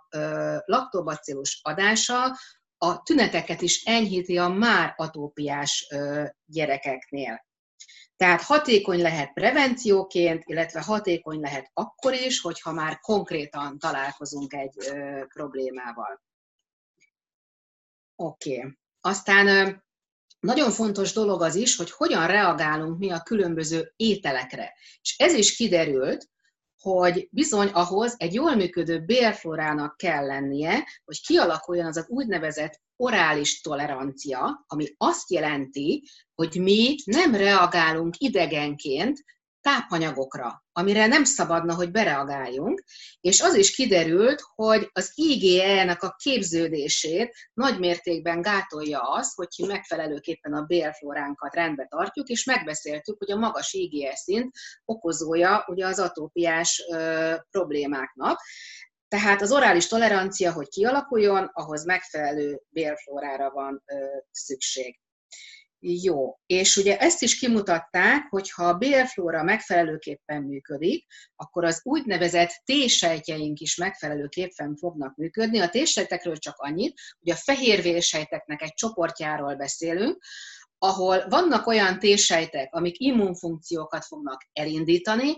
laktobacillus 0.65 1.61
adása 1.63 2.37
a 2.79 3.03
tüneteket 3.03 3.61
is 3.61 3.83
enyhíti 3.85 4.39
a 4.39 4.49
már 4.49 4.95
atópiás 4.97 5.89
gyerekeknél. 6.45 7.49
Tehát 8.21 8.43
hatékony 8.43 9.01
lehet 9.01 9.33
prevencióként, 9.33 10.43
illetve 10.47 10.81
hatékony 10.81 11.41
lehet 11.41 11.71
akkor 11.75 12.13
is, 12.13 12.41
hogyha 12.41 12.73
már 12.73 12.99
konkrétan 12.99 13.79
találkozunk 13.79 14.53
egy 14.53 14.75
ö, 14.79 15.25
problémával. 15.27 16.23
Oké. 18.17 18.57
Okay. 18.59 18.79
Aztán 19.01 19.47
ö, 19.47 19.71
nagyon 20.41 20.71
fontos 20.71 21.13
dolog 21.13 21.43
az 21.43 21.55
is, 21.55 21.77
hogy 21.77 21.91
hogyan 21.91 22.27
reagálunk 22.27 22.99
mi 22.99 23.11
a 23.11 23.23
különböző 23.23 23.93
ételekre. 23.97 24.75
És 25.03 25.17
ez 25.19 25.33
is 25.33 25.57
kiderült, 25.57 26.29
hogy 26.81 27.29
bizony 27.31 27.69
ahhoz 27.69 28.15
egy 28.17 28.35
jól 28.35 28.55
működő 28.55 29.05
bélflorának 29.05 29.97
kell 29.97 30.27
lennie, 30.27 30.87
hogy 31.05 31.21
kialakuljon 31.27 31.87
az 31.87 31.97
az 31.97 32.09
úgynevezett 32.09 32.81
orális 32.97 33.61
tolerancia, 33.61 34.65
ami 34.67 34.87
azt 34.97 35.31
jelenti, 35.31 36.05
hogy 36.35 36.57
mi 36.61 36.95
nem 37.05 37.35
reagálunk 37.35 38.15
idegenként 38.19 39.25
tápanyagokra, 39.61 40.65
amire 40.73 41.07
nem 41.07 41.25
szabadna, 41.25 41.75
hogy 41.75 41.91
bereagáljunk, 41.91 42.83
és 43.21 43.41
az 43.41 43.55
is 43.55 43.75
kiderült, 43.75 44.43
hogy 44.55 44.91
az 44.93 45.13
IgE-nek 45.15 46.03
a 46.03 46.15
képződését 46.19 47.35
nagy 47.53 47.79
mértékben 47.79 48.41
gátolja 48.41 49.01
az, 49.01 49.35
hogy 49.35 49.49
megfelelőképpen 49.67 50.53
a 50.53 50.63
bélflóránkat 50.63 51.55
rendbe 51.55 51.87
tartjuk, 51.87 52.29
és 52.29 52.45
megbeszéltük, 52.45 53.19
hogy 53.19 53.31
a 53.31 53.37
magas 53.37 53.73
IgE 53.73 54.17
szint 54.17 54.55
okozója 54.85 55.65
ugye 55.69 55.87
az 55.87 55.99
atópiás 55.99 56.85
ö, 56.91 57.35
problémáknak. 57.51 58.41
Tehát 59.09 59.43
az 59.43 59.53
orális 59.53 59.87
tolerancia, 59.87 60.53
hogy 60.53 60.69
kialakuljon, 60.69 61.51
ahhoz 61.53 61.85
megfelelő 61.85 62.61
bélflórára 62.69 63.51
van 63.51 63.83
ö, 63.87 63.95
szükség. 64.31 65.01
Jó, 65.83 66.39
és 66.47 66.77
ugye 66.77 66.99
ezt 66.99 67.23
is 67.23 67.39
kimutatták, 67.39 68.27
hogy 68.29 68.51
ha 68.51 68.65
a 68.65 68.75
bélflóra 68.75 69.43
megfelelőképpen 69.43 70.43
működik, 70.43 71.07
akkor 71.37 71.65
az 71.65 71.81
úgynevezett 71.83 72.63
T-sejtjeink 72.65 73.61
is 73.61 73.77
megfelelőképpen 73.77 74.77
fognak 74.77 75.17
működni. 75.17 75.59
A 75.59 75.69
T-sejtekről 75.69 76.37
csak 76.37 76.59
annyit, 76.59 77.01
hogy 77.21 77.33
a 77.33 77.37
fehérvérsejteknek 77.37 78.63
egy 78.63 78.73
csoportjáról 78.73 79.55
beszélünk, 79.55 80.25
ahol 80.79 81.29
vannak 81.29 81.67
olyan 81.67 81.99
T-sejtek, 81.99 82.75
amik 82.75 83.01
immunfunkciókat 83.01 84.05
fognak 84.05 84.49
elindítani, 84.53 85.37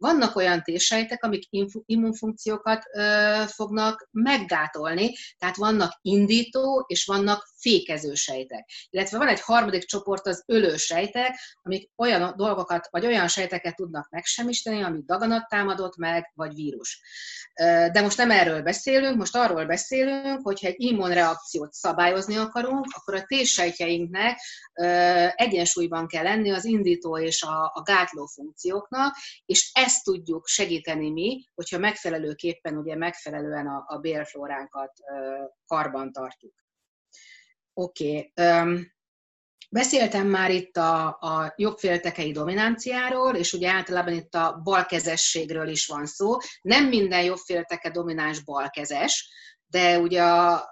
vannak 0.00 0.36
olyan 0.36 0.62
térsejtek, 0.62 1.24
amik 1.24 1.48
immunfunkciókat 1.86 2.84
ö, 2.92 3.42
fognak 3.46 4.08
meggátolni, 4.10 5.14
tehát 5.38 5.56
vannak 5.56 5.98
indító 6.02 6.84
és 6.88 7.04
vannak 7.04 7.49
fékező 7.60 8.14
sejtek. 8.14 8.70
Illetve 8.90 9.18
van 9.18 9.28
egy 9.28 9.40
harmadik 9.40 9.84
csoport, 9.84 10.26
az 10.26 10.42
ölő 10.46 10.76
sejtek, 10.76 11.38
amik 11.62 11.90
olyan 11.96 12.34
dolgokat, 12.36 12.88
vagy 12.90 13.06
olyan 13.06 13.28
sejteket 13.28 13.76
tudnak 13.76 14.10
megsemmisíteni, 14.10 14.82
amit 14.82 15.06
daganat 15.06 15.48
támadott 15.48 15.96
meg, 15.96 16.32
vagy 16.34 16.54
vírus. 16.54 17.00
De 17.92 18.00
most 18.02 18.16
nem 18.16 18.30
erről 18.30 18.62
beszélünk, 18.62 19.16
most 19.16 19.36
arról 19.36 19.64
beszélünk, 19.64 20.40
hogyha 20.42 20.66
egy 20.66 20.74
immunreakciót 20.76 21.72
szabályozni 21.72 22.36
akarunk, 22.36 22.86
akkor 22.90 23.14
a 23.14 23.24
T-sejtjeinknek 23.26 24.40
egyensúlyban 25.34 26.06
kell 26.06 26.22
lenni 26.22 26.50
az 26.50 26.64
indító 26.64 27.18
és 27.18 27.42
a, 27.42 27.82
gátló 27.84 28.26
funkcióknak, 28.26 29.16
és 29.46 29.70
ezt 29.74 30.04
tudjuk 30.04 30.46
segíteni 30.46 31.10
mi, 31.10 31.48
hogyha 31.54 31.78
megfelelőképpen, 31.78 32.76
ugye 32.76 32.96
megfelelően 32.96 33.66
a, 33.66 33.84
a 33.86 33.98
bélflóránkat 33.98 34.92
karban 35.66 36.12
tartjuk. 36.12 36.52
Oké. 37.80 38.32
Okay. 38.34 38.92
Beszéltem 39.70 40.26
már 40.26 40.50
itt 40.50 40.76
a, 40.76 41.06
a 41.06 41.54
jobbféltekei 41.56 42.32
dominanciáról, 42.32 43.34
és 43.34 43.52
ugye 43.52 43.70
általában 43.70 44.12
itt 44.12 44.34
a 44.34 44.60
balkezességről 44.64 45.68
is 45.68 45.86
van 45.86 46.06
szó. 46.06 46.36
Nem 46.62 46.88
minden 46.88 47.24
jobbfélteke 47.24 47.90
domináns 47.90 48.40
balkezes, 48.40 49.28
de 49.66 49.98
ugye 49.98 50.22
a, 50.22 50.68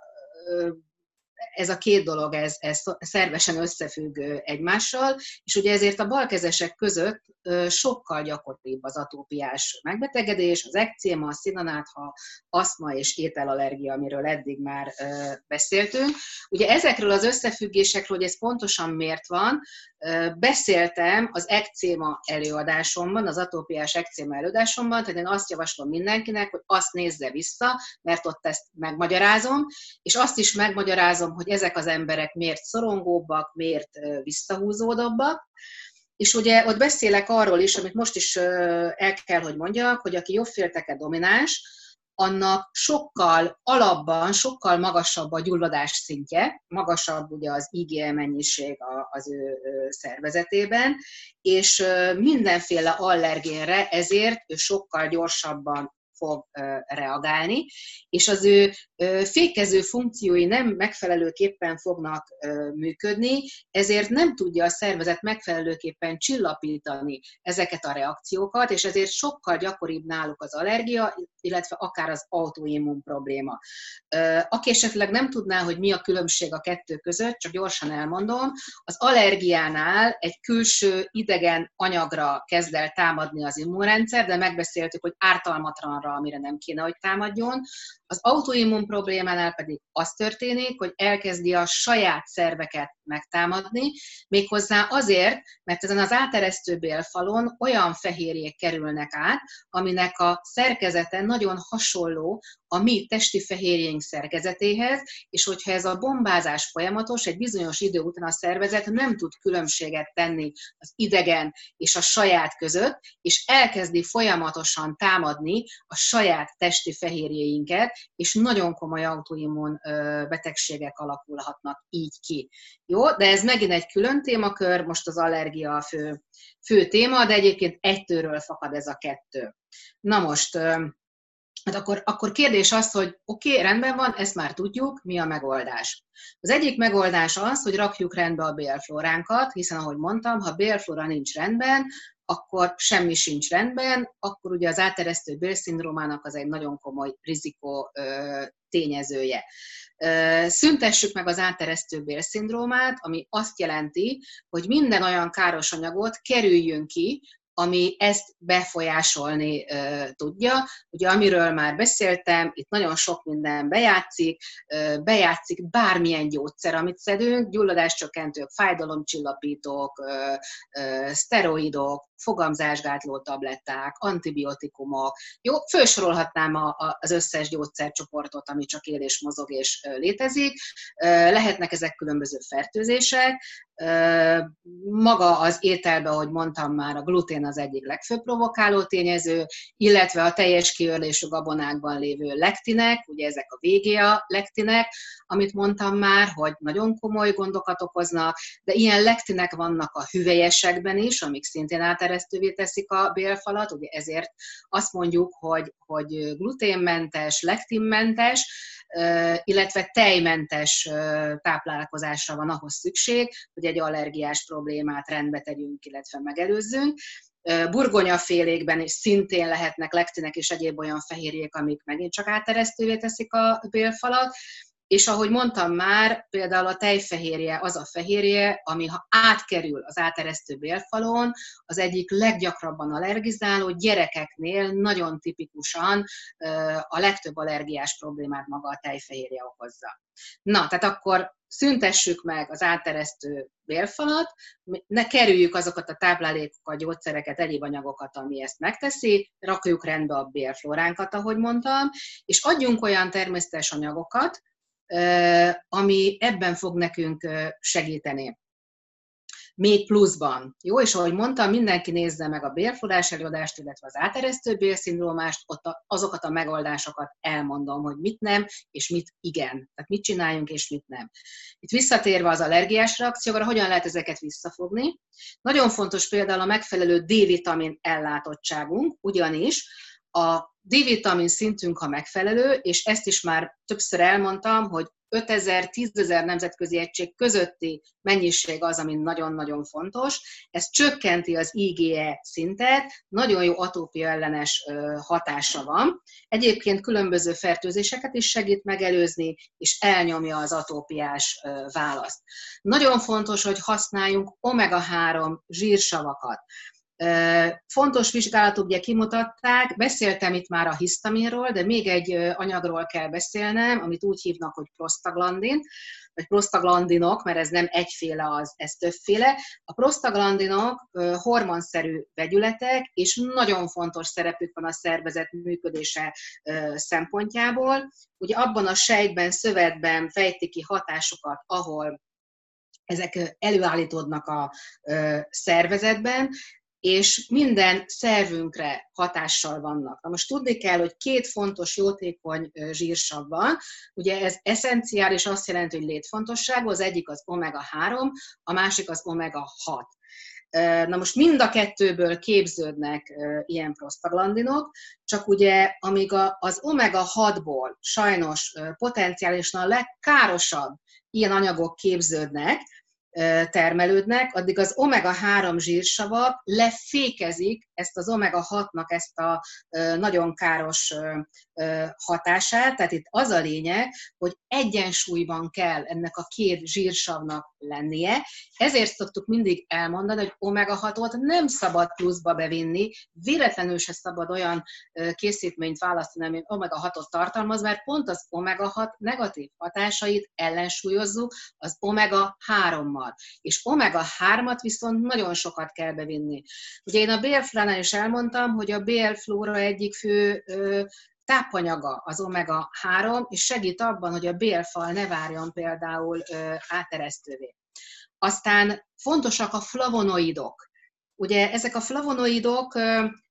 ez 1.54 1.68
a 1.68 1.78
két 1.78 2.04
dolog, 2.04 2.34
ez, 2.34 2.56
ez 2.58 2.82
szervesen 2.98 3.56
összefügg 3.56 4.18
egymással, 4.42 5.16
és 5.44 5.56
ugye 5.56 5.72
ezért 5.72 5.98
a 5.98 6.06
balkezesek 6.06 6.74
között 6.74 7.22
sokkal 7.68 8.22
gyakoribb 8.22 8.82
az 8.82 8.96
atópiás 8.96 9.80
megbetegedés, 9.82 10.64
az 10.64 10.74
ekcéma, 10.74 11.26
a 11.28 11.32
színanátha, 11.32 12.14
aszma 12.48 12.92
és 12.92 13.16
ételallergia, 13.16 13.92
amiről 13.92 14.26
eddig 14.26 14.60
már 14.60 14.92
beszéltünk. 15.46 16.10
Ugye 16.50 16.68
ezekről 16.68 17.10
az 17.10 17.24
összefüggésekről, 17.24 18.18
hogy 18.18 18.26
ez 18.26 18.38
pontosan 18.38 18.90
miért 18.90 19.26
van, 19.26 19.60
beszéltem 20.38 21.28
az 21.32 21.48
ekcéma 21.48 22.20
előadásomban, 22.26 23.26
az 23.26 23.38
atópiás 23.38 23.94
ekcéma 23.94 24.36
előadásomban, 24.36 25.02
tehát 25.02 25.20
én 25.20 25.26
azt 25.26 25.50
javaslom 25.50 25.88
mindenkinek, 25.88 26.50
hogy 26.50 26.62
azt 26.66 26.92
nézze 26.92 27.30
vissza, 27.30 27.80
mert 28.02 28.26
ott 28.26 28.46
ezt 28.46 28.64
megmagyarázom, 28.72 29.66
és 30.02 30.14
azt 30.14 30.38
is 30.38 30.52
megmagyarázom, 30.52 31.27
hogy 31.32 31.48
ezek 31.48 31.76
az 31.76 31.86
emberek 31.86 32.34
miért 32.34 32.62
szorongóbbak, 32.62 33.54
miért 33.54 33.90
visszahúzódóbbak, 34.22 35.48
és 36.16 36.34
ugye 36.34 36.66
ott 36.66 36.78
beszélek 36.78 37.28
arról 37.28 37.58
is, 37.58 37.76
amit 37.76 37.94
most 37.94 38.16
is 38.16 38.36
el 38.36 39.14
kell, 39.24 39.40
hogy 39.40 39.56
mondjak, 39.56 40.00
hogy 40.00 40.16
aki 40.16 40.32
jobbfélteke 40.32 40.96
domináns, 40.96 41.76
annak 42.14 42.68
sokkal 42.72 43.60
alapban, 43.62 44.32
sokkal 44.32 44.78
magasabb 44.78 45.32
a 45.32 45.40
gyulladás 45.40 45.90
szintje, 45.90 46.62
magasabb 46.68 47.30
ugye 47.30 47.52
az 47.52 47.68
IgE 47.70 48.12
mennyiség 48.12 48.78
az 49.10 49.30
ő 49.30 49.58
szervezetében, 49.88 50.96
és 51.40 51.84
mindenféle 52.16 52.90
allergénre 52.90 53.88
ezért 53.88 54.40
ő 54.46 54.54
sokkal 54.54 55.08
gyorsabban 55.08 55.96
fog 56.18 56.44
reagálni, 56.86 57.66
és 58.08 58.28
az 58.28 58.44
ő 58.44 58.72
fékező 59.24 59.80
funkciói 59.80 60.44
nem 60.44 60.68
megfelelőképpen 60.68 61.76
fognak 61.76 62.26
működni, 62.74 63.38
ezért 63.70 64.08
nem 64.08 64.34
tudja 64.34 64.64
a 64.64 64.68
szervezet 64.68 65.22
megfelelőképpen 65.22 66.18
csillapítani 66.18 67.20
ezeket 67.42 67.84
a 67.84 67.92
reakciókat, 67.92 68.70
és 68.70 68.84
ezért 68.84 69.10
sokkal 69.10 69.56
gyakoribb 69.56 70.04
náluk 70.04 70.42
az 70.42 70.54
allergia, 70.54 71.14
illetve 71.40 71.76
akár 71.78 72.10
az 72.10 72.26
autoimmun 72.28 73.02
probléma. 73.02 73.58
Aki 74.48 74.70
esetleg 74.70 75.10
nem 75.10 75.30
tudná, 75.30 75.62
hogy 75.62 75.78
mi 75.78 75.92
a 75.92 75.98
különbség 75.98 76.54
a 76.54 76.60
kettő 76.60 76.96
között, 76.96 77.36
csak 77.38 77.52
gyorsan 77.52 77.90
elmondom, 77.90 78.52
az 78.84 78.96
allergiánál 78.98 80.16
egy 80.18 80.40
külső 80.40 81.08
idegen 81.10 81.72
anyagra 81.76 82.42
kezd 82.46 82.74
el 82.74 82.90
támadni 82.90 83.44
az 83.44 83.58
immunrendszer, 83.58 84.26
de 84.26 84.36
megbeszéltük, 84.36 85.02
hogy 85.02 85.14
ártalmatlanra, 85.18 86.07
amire 86.14 86.38
nem 86.38 86.58
kéne, 86.58 86.82
hogy 86.82 86.96
támadjon. 87.00 87.60
Az 88.10 88.18
autoimmun 88.22 88.86
problémánál 88.86 89.54
pedig 89.54 89.80
az 89.92 90.12
történik, 90.12 90.78
hogy 90.78 90.92
elkezdi 90.96 91.54
a 91.54 91.66
saját 91.66 92.26
szerveket 92.26 92.96
megtámadni, 93.02 93.92
méghozzá 94.28 94.86
azért, 94.90 95.40
mert 95.64 95.84
ezen 95.84 95.98
az 95.98 96.12
áteresztő 96.12 96.76
bélfalon 96.76 97.56
olyan 97.58 97.94
fehérjék 97.94 98.58
kerülnek 98.58 99.08
át, 99.14 99.40
aminek 99.70 100.18
a 100.18 100.40
szerkezete 100.42 101.20
nagyon 101.20 101.56
hasonló 101.68 102.42
a 102.66 102.78
mi 102.78 103.06
testi 103.06 103.44
fehérjénk 103.44 104.02
szerkezetéhez, 104.02 105.02
és 105.30 105.44
hogyha 105.44 105.72
ez 105.72 105.84
a 105.84 105.96
bombázás 105.96 106.70
folyamatos, 106.70 107.26
egy 107.26 107.36
bizonyos 107.36 107.80
idő 107.80 108.00
után 108.00 108.28
a 108.28 108.32
szervezet 108.32 108.86
nem 108.86 109.16
tud 109.16 109.32
különbséget 109.40 110.10
tenni 110.14 110.52
az 110.78 110.92
idegen 110.94 111.52
és 111.76 111.96
a 111.96 112.00
saját 112.00 112.56
között, 112.56 113.00
és 113.20 113.44
elkezdi 113.46 114.02
folyamatosan 114.02 114.96
támadni 114.96 115.64
a 115.86 115.96
saját 115.96 116.54
testi 116.58 116.92
fehérjéinket, 116.92 117.97
és 118.16 118.34
nagyon 118.34 118.74
komoly 118.74 119.04
autoimmun 119.04 119.80
betegségek 120.28 120.98
alakulhatnak 120.98 121.84
így 121.88 122.20
ki. 122.20 122.50
Jó, 122.86 123.10
de 123.16 123.26
ez 123.26 123.44
megint 123.44 123.72
egy 123.72 123.86
külön 123.86 124.22
témakör, 124.22 124.84
most 124.84 125.08
az 125.08 125.18
allergia 125.18 125.76
a 125.76 125.82
fő, 125.82 126.22
fő 126.66 126.86
téma, 126.86 127.24
de 127.24 127.32
egyébként 127.32 127.78
egytőről 127.80 128.40
fakad 128.40 128.74
ez 128.74 128.86
a 128.86 128.94
kettő. 128.94 129.54
Na 130.00 130.18
most, 130.18 130.56
hát 131.64 131.74
akkor, 131.74 132.02
akkor 132.04 132.32
kérdés 132.32 132.72
az, 132.72 132.90
hogy 132.90 133.18
oké, 133.24 133.50
okay, 133.50 133.62
rendben 133.62 133.96
van, 133.96 134.14
ezt 134.16 134.34
már 134.34 134.52
tudjuk, 134.52 135.02
mi 135.02 135.18
a 135.18 135.24
megoldás. 135.24 136.04
Az 136.40 136.50
egyik 136.50 136.78
megoldás 136.78 137.36
az, 137.36 137.62
hogy 137.62 137.76
rakjuk 137.76 138.14
rendbe 138.14 138.44
a 138.44 138.52
bélflóránkat, 138.52 139.52
hiszen 139.52 139.78
ahogy 139.78 139.96
mondtam, 139.96 140.40
ha 140.40 140.52
bélflóra 140.52 141.06
nincs 141.06 141.34
rendben, 141.34 141.86
akkor 142.30 142.74
semmi 142.76 143.14
sincs 143.14 143.50
rendben, 143.50 144.08
akkor 144.18 144.50
ugye 144.52 144.68
az 144.68 144.78
áteresztő 144.78 145.36
bélszindrómának 145.36 146.24
az 146.24 146.34
egy 146.34 146.46
nagyon 146.46 146.78
komoly 146.78 147.14
rizikó 147.20 147.90
tényezője. 148.68 149.44
Szüntessük 150.46 151.12
meg 151.12 151.26
az 151.26 151.38
áteresztő 151.38 152.02
bélszindrómát, 152.02 152.98
ami 153.00 153.26
azt 153.30 153.60
jelenti, 153.60 154.22
hogy 154.48 154.66
minden 154.66 155.02
olyan 155.02 155.30
káros 155.30 155.72
anyagot 155.72 156.16
kerüljünk 156.16 156.86
ki, 156.86 157.22
ami 157.58 157.94
ezt 157.98 158.34
befolyásolni 158.38 159.64
uh, 159.64 160.10
tudja. 160.10 160.52
Ugye 160.90 161.08
amiről 161.08 161.52
már 161.52 161.76
beszéltem, 161.76 162.50
itt 162.54 162.68
nagyon 162.68 162.96
sok 162.96 163.24
minden 163.24 163.68
bejátszik, 163.68 164.42
uh, 164.74 165.02
bejátszik 165.02 165.70
bármilyen 165.70 166.28
gyógyszer, 166.28 166.74
amit 166.74 166.98
szedünk, 166.98 167.50
gyulladáscsökkentők, 167.50 168.50
fájdalomcsillapítók, 168.50 169.98
uh, 169.98 170.36
uh, 170.82 171.10
szteroidok, 171.10 172.07
fogamzásgátló 172.18 173.20
tabletták, 173.20 173.96
antibiotikumok. 173.98 175.16
Jó, 175.40 175.54
felsorolhatnám 175.70 176.54
a, 176.54 176.68
a, 176.68 176.96
az 177.00 177.10
összes 177.10 177.48
gyógyszercsoportot, 177.48 178.48
ami 178.48 178.64
csak 178.64 178.86
él 178.86 179.00
és 179.00 179.20
mozog 179.20 179.52
és 179.52 179.88
létezik. 179.96 180.60
Lehetnek 181.04 181.72
ezek 181.72 181.94
különböző 181.94 182.38
fertőzések. 182.48 183.42
Maga 184.90 185.38
az 185.38 185.56
ételben, 185.60 186.12
ahogy 186.12 186.30
mondtam 186.30 186.74
már, 186.74 186.96
a 186.96 187.02
glutén 187.02 187.46
az 187.46 187.58
egyik 187.58 187.86
legfőbb 187.86 188.22
provokáló 188.22 188.82
tényező, 188.82 189.46
illetve 189.76 190.22
a 190.22 190.32
teljes 190.32 190.72
kiörlésű 190.72 191.28
gabonákban 191.28 191.98
lévő 191.98 192.34
lektinek, 192.34 193.08
ugye 193.08 193.26
ezek 193.26 193.46
a 193.48 193.58
VGA 193.60 194.24
lektinek, 194.26 194.94
amit 195.26 195.52
mondtam 195.52 195.96
már, 195.96 196.28
hogy 196.34 196.54
nagyon 196.58 196.98
komoly 196.98 197.32
gondokat 197.32 197.82
okoznak, 197.82 198.36
de 198.64 198.72
ilyen 198.72 199.02
lektinek 199.02 199.54
vannak 199.54 199.94
a 199.94 200.06
hüvelyesekben 200.10 200.98
is, 200.98 201.22
amik 201.22 201.44
szintén 201.44 201.82
áteresztővé 202.08 202.52
teszik 202.52 202.90
a 202.90 203.10
bélfalat, 203.12 203.72
ugye 203.72 203.88
ezért 203.90 204.30
azt 204.68 204.92
mondjuk, 204.92 205.34
hogy, 205.38 205.72
hogy 205.78 206.36
gluténmentes, 206.36 207.42
lektinmentes, 207.42 208.52
illetve 209.44 209.90
tejmentes 209.92 210.88
táplálkozásra 211.40 212.36
van 212.36 212.50
ahhoz 212.50 212.74
szükség, 212.74 213.32
hogy 213.54 213.64
egy 213.64 213.78
allergiás 213.78 214.44
problémát 214.46 215.08
rendbe 215.08 215.40
tegyünk, 215.40 215.84
illetve 215.84 216.20
megelőzzünk. 216.22 216.98
Burgonyafélékben 217.70 218.80
is 218.80 218.90
szintén 218.90 219.48
lehetnek 219.48 219.92
lektinek 219.92 220.34
és 220.34 220.50
egyéb 220.50 220.78
olyan 220.78 221.00
fehérjék, 221.00 221.54
amik 221.54 221.84
megint 221.84 222.12
csak 222.12 222.28
áteresztővé 222.28 222.96
teszik 222.96 223.32
a 223.32 223.66
bélfalat, 223.70 224.34
és 224.88 225.06
ahogy 225.06 225.30
mondtam 225.30 225.72
már, 225.72 226.26
például 226.30 226.66
a 226.66 226.76
tejfehérje 226.76 227.58
az 227.62 227.76
a 227.76 227.84
fehérje, 227.84 228.60
ami 228.64 228.86
ha 228.86 229.06
átkerül 229.08 229.82
az 229.84 229.98
áteresztő 229.98 230.56
bélfalon, 230.56 231.32
az 231.64 231.78
egyik 231.78 232.10
leggyakrabban 232.10 232.94
allergizáló 232.94 233.70
gyerekeknél 233.70 234.72
nagyon 234.72 235.20
tipikusan 235.20 236.04
a 236.88 236.98
legtöbb 236.98 237.36
allergiás 237.36 237.96
problémát 237.98 238.46
maga 238.46 238.68
a 238.68 238.78
tejfehérje 238.82 239.44
okozza. 239.44 240.00
Na, 240.42 240.66
tehát 240.66 240.84
akkor 240.84 241.36
szüntessük 241.46 242.22
meg 242.22 242.50
az 242.50 242.62
áteresztő 242.62 243.48
bélfalat, 243.64 244.32
ne 244.86 245.06
kerüljük 245.06 245.54
azokat 245.54 245.88
a 245.88 245.94
táplálékokat, 245.94 246.78
gyógyszereket, 246.78 247.38
egyéb 247.38 247.64
ami 248.12 248.42
ezt 248.42 248.58
megteszi, 248.58 249.32
rakjuk 249.38 249.84
rendbe 249.84 250.14
a 250.14 250.24
bélflóránkat, 250.24 251.14
ahogy 251.14 251.36
mondtam, 251.36 251.90
és 252.24 252.44
adjunk 252.44 252.82
olyan 252.82 253.10
természetes 253.10 253.72
anyagokat, 253.72 254.40
ami 255.68 256.16
ebben 256.20 256.54
fog 256.54 256.78
nekünk 256.78 257.28
segíteni 257.60 258.38
még 259.58 259.86
pluszban. 259.86 260.56
Jó, 260.62 260.80
és 260.80 260.94
ahogy 260.94 261.12
mondtam, 261.12 261.50
mindenki 261.50 261.90
nézze 261.90 262.28
meg 262.28 262.44
a 262.44 262.50
bélforrás 262.50 263.12
előadást, 263.12 263.58
illetve 263.58 263.86
az 263.86 263.96
áteresztő 263.96 264.56
bélszindrómást, 264.56 265.42
ott 265.46 265.62
azokat 265.86 266.24
a 266.24 266.30
megoldásokat 266.30 267.10
elmondom, 267.20 267.82
hogy 267.82 267.96
mit 267.96 268.20
nem, 268.20 268.46
és 268.70 268.88
mit 268.88 269.14
igen. 269.20 269.50
Tehát 269.50 269.88
mit 269.88 270.02
csináljunk, 270.02 270.50
és 270.50 270.68
mit 270.68 270.84
nem. 270.86 271.10
Itt 271.58 271.70
visszatérve 271.70 272.28
az 272.28 272.40
allergiás 272.40 272.98
reakcióra, 272.98 273.44
hogyan 273.44 273.68
lehet 273.68 273.84
ezeket 273.84 274.18
visszafogni. 274.18 275.00
Nagyon 275.40 275.68
fontos 275.68 276.08
például 276.08 276.40
a 276.40 276.46
megfelelő 276.46 276.98
D-vitamin 276.98 277.78
ellátottságunk, 277.80 278.96
ugyanis 279.00 279.68
a 280.10 280.56
D-vitamin 280.60 281.28
szintünk, 281.28 281.78
ha 281.78 281.88
megfelelő, 281.88 282.52
és 282.52 282.84
ezt 282.84 283.06
is 283.06 283.22
már 283.22 283.58
többször 283.64 284.00
elmondtam, 284.00 284.68
hogy 284.68 284.86
5000-10.000 285.16 286.24
nemzetközi 286.24 286.78
egység 286.78 287.16
közötti 287.16 287.82
mennyiség 288.00 288.62
az, 288.62 288.78
ami 288.78 288.94
nagyon-nagyon 288.94 289.64
fontos. 289.64 290.20
Ez 290.50 290.70
csökkenti 290.70 291.36
az 291.36 291.50
IgE 291.52 292.20
szintet, 292.22 293.04
nagyon 293.08 293.44
jó 293.44 293.60
atópia 293.60 294.08
ellenes 294.08 294.64
hatása 294.98 295.64
van. 295.64 296.02
Egyébként 296.28 296.80
különböző 296.80 297.32
fertőzéseket 297.32 298.14
is 298.14 298.28
segít 298.30 298.64
megelőzni, 298.64 299.36
és 299.56 299.78
elnyomja 299.80 300.38
az 300.38 300.52
atópiás 300.52 301.40
választ. 301.72 302.20
Nagyon 302.62 302.98
fontos, 302.98 303.42
hogy 303.42 303.58
használjunk 303.60 304.36
omega-3 304.40 305.38
zsírsavakat. 305.48 306.38
Fontos 307.66 308.12
vizsgálatok 308.12 308.64
ugye 308.64 308.80
kimutatták, 308.80 309.76
beszéltem 309.76 310.34
itt 310.34 310.48
már 310.48 310.66
a 310.66 310.76
hisztaminról, 310.76 311.50
de 311.50 311.64
még 311.64 311.86
egy 311.86 312.12
anyagról 312.12 312.86
kell 312.86 313.08
beszélnem, 313.08 313.82
amit 313.82 314.04
úgy 314.04 314.20
hívnak, 314.20 314.54
hogy 314.54 314.72
prostaglandin, 314.76 315.60
vagy 316.14 316.26
prostaglandinok, 316.26 317.22
mert 317.22 317.38
ez 317.38 317.48
nem 317.48 317.66
egyféle 317.70 318.24
az, 318.30 318.54
ez 318.56 318.72
többféle. 318.72 319.36
A 319.64 319.72
prostaglandinok 319.72 320.88
hormonszerű 321.16 322.02
vegyületek, 322.14 322.90
és 322.94 323.20
nagyon 323.34 323.68
fontos 323.68 324.06
szerepük 324.06 324.54
van 324.54 324.64
a 324.64 324.72
szervezet 324.72 325.32
működése 325.32 326.16
szempontjából. 326.74 327.88
Ugye 328.16 328.36
abban 328.36 328.66
a 328.66 328.74
sejtben, 328.74 329.30
szövetben 329.30 330.10
fejtik 330.10 330.50
ki 330.50 330.60
hatásokat, 330.60 331.42
ahol 331.46 332.00
ezek 332.84 333.36
előállítódnak 333.38 334.26
a 334.26 334.52
szervezetben, 335.30 336.30
és 336.80 337.26
minden 337.30 337.84
szervünkre 337.86 338.90
hatással 338.92 339.60
vannak. 339.60 340.02
Na 340.02 340.10
most 340.10 340.28
tudni 340.28 340.56
kell, 340.56 340.78
hogy 340.78 340.96
két 340.96 341.26
fontos 341.26 341.76
jótékony 341.76 342.50
zsírsav 342.70 343.28
van. 343.28 343.56
Ugye 343.94 344.20
ez 344.20 344.36
eszenciális, 344.42 345.26
azt 345.26 345.46
jelenti, 345.46 345.76
hogy 345.76 345.86
létfontosságú, 345.86 346.68
az 346.68 346.80
egyik 346.80 347.08
az 347.08 347.22
omega-3, 347.26 348.10
a 348.42 348.52
másik 348.52 348.90
az 348.90 349.02
omega-6. 349.04 349.82
Na 350.86 350.96
most 350.96 351.14
mind 351.14 351.40
a 351.40 351.48
kettőből 351.48 352.18
képződnek 352.18 353.14
ilyen 353.46 353.72
prostaglandinok, 353.72 354.70
csak 355.04 355.28
ugye 355.28 355.76
amíg 355.78 356.12
az 356.38 356.58
omega-6-ból 356.62 357.76
sajnos 357.80 358.54
potenciálisan 358.76 359.62
a 359.62 359.66
legkárosabb 359.66 360.74
ilyen 361.10 361.32
anyagok 361.32 361.76
képződnek, 361.76 362.60
termelődnek, 363.50 364.34
addig 364.34 364.58
az 364.58 364.74
omega-3 364.76 365.58
zsírsavak 365.58 366.42
lefékezik 366.44 367.67
ezt 367.78 367.96
az 367.96 368.08
omega-6-nak 368.08 368.86
ezt 368.86 369.18
a 369.18 369.44
nagyon 369.98 370.34
káros 370.34 370.94
hatását. 372.04 372.76
Tehát 372.76 372.92
itt 372.92 373.06
az 373.10 373.30
a 373.30 373.40
lényeg, 373.40 373.88
hogy 374.18 374.36
egyensúlyban 374.48 375.50
kell 375.50 375.82
ennek 375.84 376.16
a 376.16 376.26
két 376.28 376.66
zsírsavnak 376.66 377.54
lennie. 377.58 378.26
Ezért 378.56 378.94
szoktuk 378.94 379.26
mindig 379.26 379.64
elmondani, 379.68 380.20
hogy 380.20 380.34
omega-6-ot 380.38 381.20
nem 381.20 381.46
szabad 381.46 381.94
pluszba 381.94 382.34
bevinni, 382.34 382.90
véletlenül 383.12 383.78
se 383.78 383.92
szabad 383.92 384.30
olyan 384.30 384.62
készítményt 385.14 385.78
választani, 385.78 386.26
ami 386.26 386.42
omega-6-ot 386.46 387.08
tartalmaz, 387.10 387.62
mert 387.62 387.84
pont 387.84 388.08
az 388.08 388.26
omega-6 388.30 388.96
negatív 388.98 389.50
hatásait 389.56 390.30
ellensúlyozzuk 390.34 391.34
az 391.58 391.76
omega-3-mal. 391.78 393.12
És 393.40 393.60
omega-3-at 393.64 394.58
viszont 394.60 395.00
nagyon 395.00 395.34
sokat 395.34 395.72
kell 395.72 395.92
bevinni. 395.92 396.42
Ugye 396.84 396.98
én 396.98 397.10
a 397.10 397.20
bélflánál 397.68 397.78
is 397.78 397.92
elmondtam, 397.92 398.54
hogy 398.54 398.70
a 398.70 398.80
bélflóra 398.80 399.56
egyik 399.56 399.94
fő 399.94 400.44
tápanyaga 401.24 402.02
az 402.04 402.20
omega-3, 402.20 403.26
és 403.28 403.44
segít 403.44 403.80
abban, 403.80 404.10
hogy 404.10 404.26
a 404.26 404.32
bélfal 404.32 404.92
ne 404.92 405.06
várjon 405.06 405.52
például 405.52 406.22
áteresztővé. 406.68 407.54
Aztán 408.18 408.86
fontosak 408.96 409.52
a 409.52 409.60
flavonoidok. 409.60 410.67
Ugye 411.20 411.52
ezek 411.52 411.74
a 411.74 411.80
flavonoidok 411.80 412.74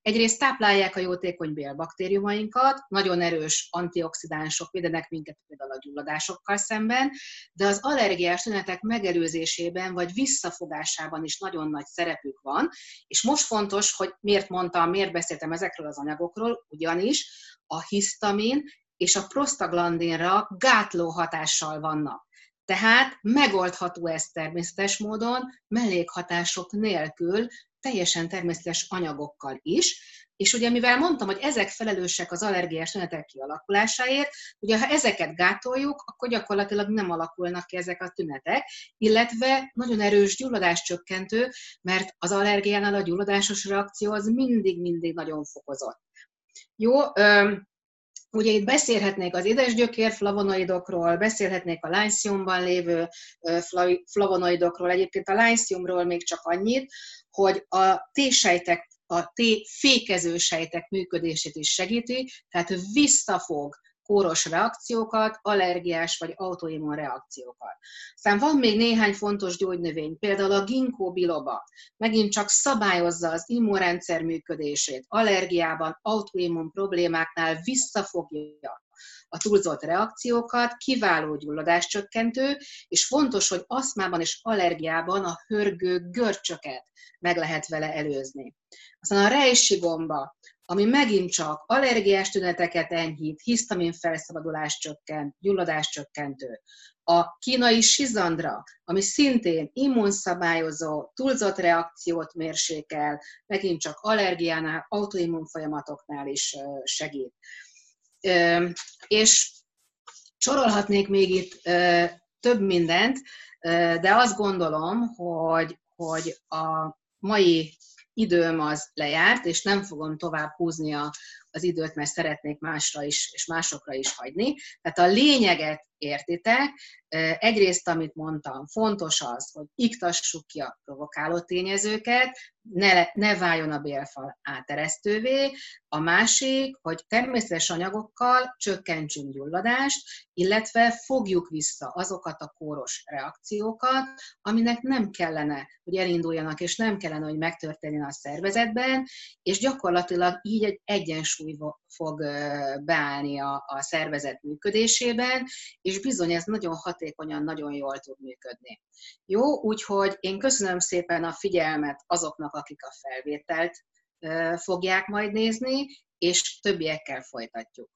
egyrészt 0.02 0.40
táplálják 0.40 0.96
a 0.96 1.00
jótékony 1.00 1.54
bélbaktériumainkat, 1.54 2.84
nagyon 2.88 3.22
erős 3.22 3.68
antioxidánsok 3.72 4.72
védenek 4.72 5.10
minket 5.10 5.38
például 5.48 5.72
a 5.72 5.80
gyulladásokkal 5.80 6.58
szemben, 6.58 7.12
de 7.54 7.66
az 7.66 7.80
allergiás 7.82 8.44
tünetek 8.44 8.82
megelőzésében 8.82 9.94
vagy 9.94 10.14
visszafogásában 10.14 11.24
is 11.24 11.40
nagyon 11.40 11.70
nagy 11.70 11.86
szerepük 11.86 12.40
van, 12.42 12.70
és 13.08 13.24
most 13.24 13.44
fontos, 13.44 13.96
hogy 13.96 14.14
miért 14.20 14.50
mondtam, 14.50 14.90
miért 14.90 15.12
beszéltem 15.12 15.52
ezekről 15.52 15.88
az 15.88 15.98
anyagokról, 15.98 16.66
ugyanis 16.70 17.30
a 17.68 17.82
hisztamin 17.88 18.64
és 18.98 19.16
a 19.16 19.28
prostaglandinra 19.28 20.48
gátló 20.58 21.10
hatással 21.10 21.80
vannak. 21.80 22.27
Tehát 22.68 23.18
megoldható 23.22 24.08
ez 24.08 24.24
természetes 24.24 24.98
módon, 24.98 25.42
mellékhatások 25.68 26.72
nélkül, 26.72 27.48
teljesen 27.80 28.30
természetes 28.30 28.86
anyagokkal 28.90 29.60
is, 29.62 30.02
és 30.36 30.54
ugye 30.54 30.70
mivel 30.70 30.98
mondtam, 30.98 31.28
hogy 31.28 31.38
ezek 31.42 31.70
felelősek 31.70 32.32
az 32.32 32.44
allergiás 32.44 32.92
tünetek 32.92 33.26
kialakulásáért, 33.26 34.30
ugye 34.60 34.80
ha 34.80 34.86
ezeket 34.86 35.36
gátoljuk, 35.36 36.04
akkor 36.06 36.30
gyakorlatilag 36.30 36.90
nem 36.90 37.12
alakulnak 37.12 37.66
ki 37.66 37.78
ezek 37.78 38.02
a 38.02 38.12
tünetek, 38.16 38.70
illetve 38.98 39.72
nagyon 39.74 40.02
erős 40.02 40.38
gyulladáscsökkentő, 40.38 41.50
mert 41.82 42.16
az 42.18 42.32
allergiánál 42.32 42.94
a 42.94 43.02
gyulladásos 43.02 43.66
reakció 43.66 44.14
az 44.14 44.28
mindig-mindig 44.28 45.14
nagyon 45.14 45.44
fokozott. 45.44 46.00
Jó, 46.76 46.94
Ugye 48.32 48.52
itt 48.52 48.66
beszélhetnék 48.66 49.36
az 49.36 49.46
édesgyökér 49.46 50.12
flavonoidokról, 50.12 51.18
beszélhetnék 51.18 51.84
a 51.84 51.90
lánysziumban 51.90 52.64
lévő 52.64 53.08
flavonoidokról. 54.06 54.90
Egyébként 54.90 55.30
a 55.30 55.34
lánysziumról 55.34 56.04
még 56.04 56.26
csak 56.26 56.40
annyit, 56.42 56.92
hogy 57.30 57.66
a 57.68 58.10
T-sejtek, 58.12 58.88
a 59.06 59.24
T-fékező 59.24 60.38
sejtek 60.38 60.90
működését 60.90 61.56
is 61.56 61.74
segíti, 61.74 62.32
tehát 62.50 62.74
visszafog 62.94 63.76
kóros 64.08 64.46
reakciókat, 64.46 65.40
allergiás 65.42 66.18
vagy 66.18 66.34
autoimmun 66.36 66.96
reakciókat. 66.96 67.78
Aztán 68.16 68.38
van 68.40 68.56
még 68.58 68.78
néhány 68.78 69.14
fontos 69.14 69.58
gyógynövény, 69.58 70.20
például 70.20 70.52
a 70.52 70.64
ginkgo 70.64 71.12
biloba, 71.12 71.64
megint 71.98 72.32
csak 72.32 72.50
szabályozza 72.50 73.32
az 73.32 73.44
immunrendszer 73.50 74.22
működését, 74.22 75.06
allergiában, 75.08 76.00
autoimmun 76.02 76.72
problémáknál 76.72 77.60
visszafogja 77.64 78.82
a 79.30 79.38
túlzott 79.38 79.84
reakciókat, 79.84 80.74
kiváló 80.74 81.36
gyulladáscsökkentő, 81.36 82.58
és 82.88 83.06
fontos, 83.06 83.48
hogy 83.48 83.64
aszmában 83.68 84.22
és 84.22 84.40
allergiában 84.42 85.26
a 85.26 85.40
hörgő 85.48 86.10
görcsöket 86.10 86.86
meg 87.20 87.38
lehet 87.38 87.68
vele 87.68 87.94
előzni. 87.94 88.56
Aztán 89.00 89.26
a 89.26 89.28
rejsi 89.28 89.78
gomba, 89.78 90.37
ami 90.70 90.86
megint 90.86 91.32
csak 91.32 91.64
allergiás 91.66 92.30
tüneteket 92.30 92.92
enyhít, 92.92 93.42
hisztamin 93.42 93.94
felszabadulás 93.94 94.78
csökkent, 94.78 95.36
gyulladás 95.40 95.90
csökkentő. 95.90 96.62
A 97.04 97.38
kínai 97.38 97.82
sizandra, 97.82 98.64
ami 98.84 99.02
szintén 99.02 99.70
immunszabályozó, 99.74 101.12
túlzott 101.14 101.58
reakciót 101.58 102.34
mérsékel, 102.34 103.22
megint 103.46 103.82
csak 103.82 103.98
allergiánál, 104.00 104.86
autoimmun 104.90 105.46
folyamatoknál 105.46 106.28
is 106.28 106.56
segít. 106.84 107.34
És 109.08 109.52
Sorolhatnék 110.38 111.08
még 111.08 111.30
itt 111.30 111.62
több 112.40 112.62
mindent, 112.62 113.20
de 114.02 114.16
azt 114.16 114.38
gondolom, 114.38 115.16
hogy, 115.16 115.80
hogy 115.96 116.38
a 116.48 116.98
mai 117.20 117.78
időm 118.18 118.60
az 118.60 118.90
lejárt, 118.94 119.46
és 119.46 119.64
nem 119.64 119.84
fogom 119.84 120.18
tovább 120.18 120.52
húzni 120.56 120.94
a, 120.94 121.12
az 121.58 121.64
időt, 121.64 121.96
mert 121.96 122.10
szeretnék 122.10 122.60
másra 122.60 123.04
is, 123.04 123.30
és 123.34 123.46
másokra 123.46 123.94
is 123.94 124.16
hagyni. 124.16 124.56
Tehát 124.82 125.12
a 125.12 125.14
lényeget 125.14 125.86
értitek. 125.98 126.70
Egyrészt, 127.40 127.88
amit 127.88 128.16
mondtam, 128.16 128.66
fontos 128.66 129.22
az, 129.22 129.52
hogy 129.52 129.66
iktassuk 129.76 130.48
ki 130.48 130.60
a 130.60 130.80
provokáló 130.86 131.40
tényezőket, 131.40 132.38
ne, 132.62 133.06
ne 133.14 133.38
váljon 133.38 133.72
a 133.72 133.80
bélfal 133.80 134.40
áteresztővé. 134.42 135.54
A 135.88 136.00
másik, 136.00 136.78
hogy 136.82 137.04
természetes 137.08 137.70
anyagokkal 137.70 138.56
csökkentsünk 138.58 139.34
gyulladást, 139.34 140.08
illetve 140.34 140.92
fogjuk 141.06 141.50
vissza 141.50 141.88
azokat 141.88 142.42
a 142.42 142.54
kóros 142.58 143.04
reakciókat, 143.06 144.06
aminek 144.42 144.82
nem 144.82 145.10
kellene, 145.10 145.68
hogy 145.84 145.96
elinduljanak, 145.96 146.62
és 146.62 146.76
nem 146.76 146.98
kellene, 146.98 147.26
hogy 147.26 147.38
megtörténjen 147.38 148.04
a 148.04 148.12
szervezetben, 148.12 149.06
és 149.42 149.60
gyakorlatilag 149.60 150.40
így 150.42 150.82
egy 150.84 151.10
egyensúly 151.48 151.72
fog 151.88 152.22
beállni 152.86 153.40
a, 153.40 153.64
a 153.68 153.82
szervezet 153.82 154.42
működésében, 154.42 155.46
és 155.82 156.02
bizony 156.02 156.32
ez 156.32 156.44
nagyon 156.44 156.76
hatékonyan, 156.76 157.44
nagyon 157.44 157.74
jól 157.74 158.00
tud 158.00 158.20
működni. 158.20 158.82
Jó, 159.26 159.62
úgyhogy 159.62 160.18
én 160.20 160.40
köszönöm 160.40 160.80
szépen 160.80 161.24
a 161.24 161.34
figyelmet 161.34 162.04
azoknak, 162.08 162.54
akik 162.54 162.84
a 162.84 162.94
felvételt 163.02 163.86
fogják 164.62 165.08
majd 165.08 165.32
nézni, 165.32 165.86
és 166.18 166.60
többiekkel 166.60 167.22
folytatjuk. 167.22 167.90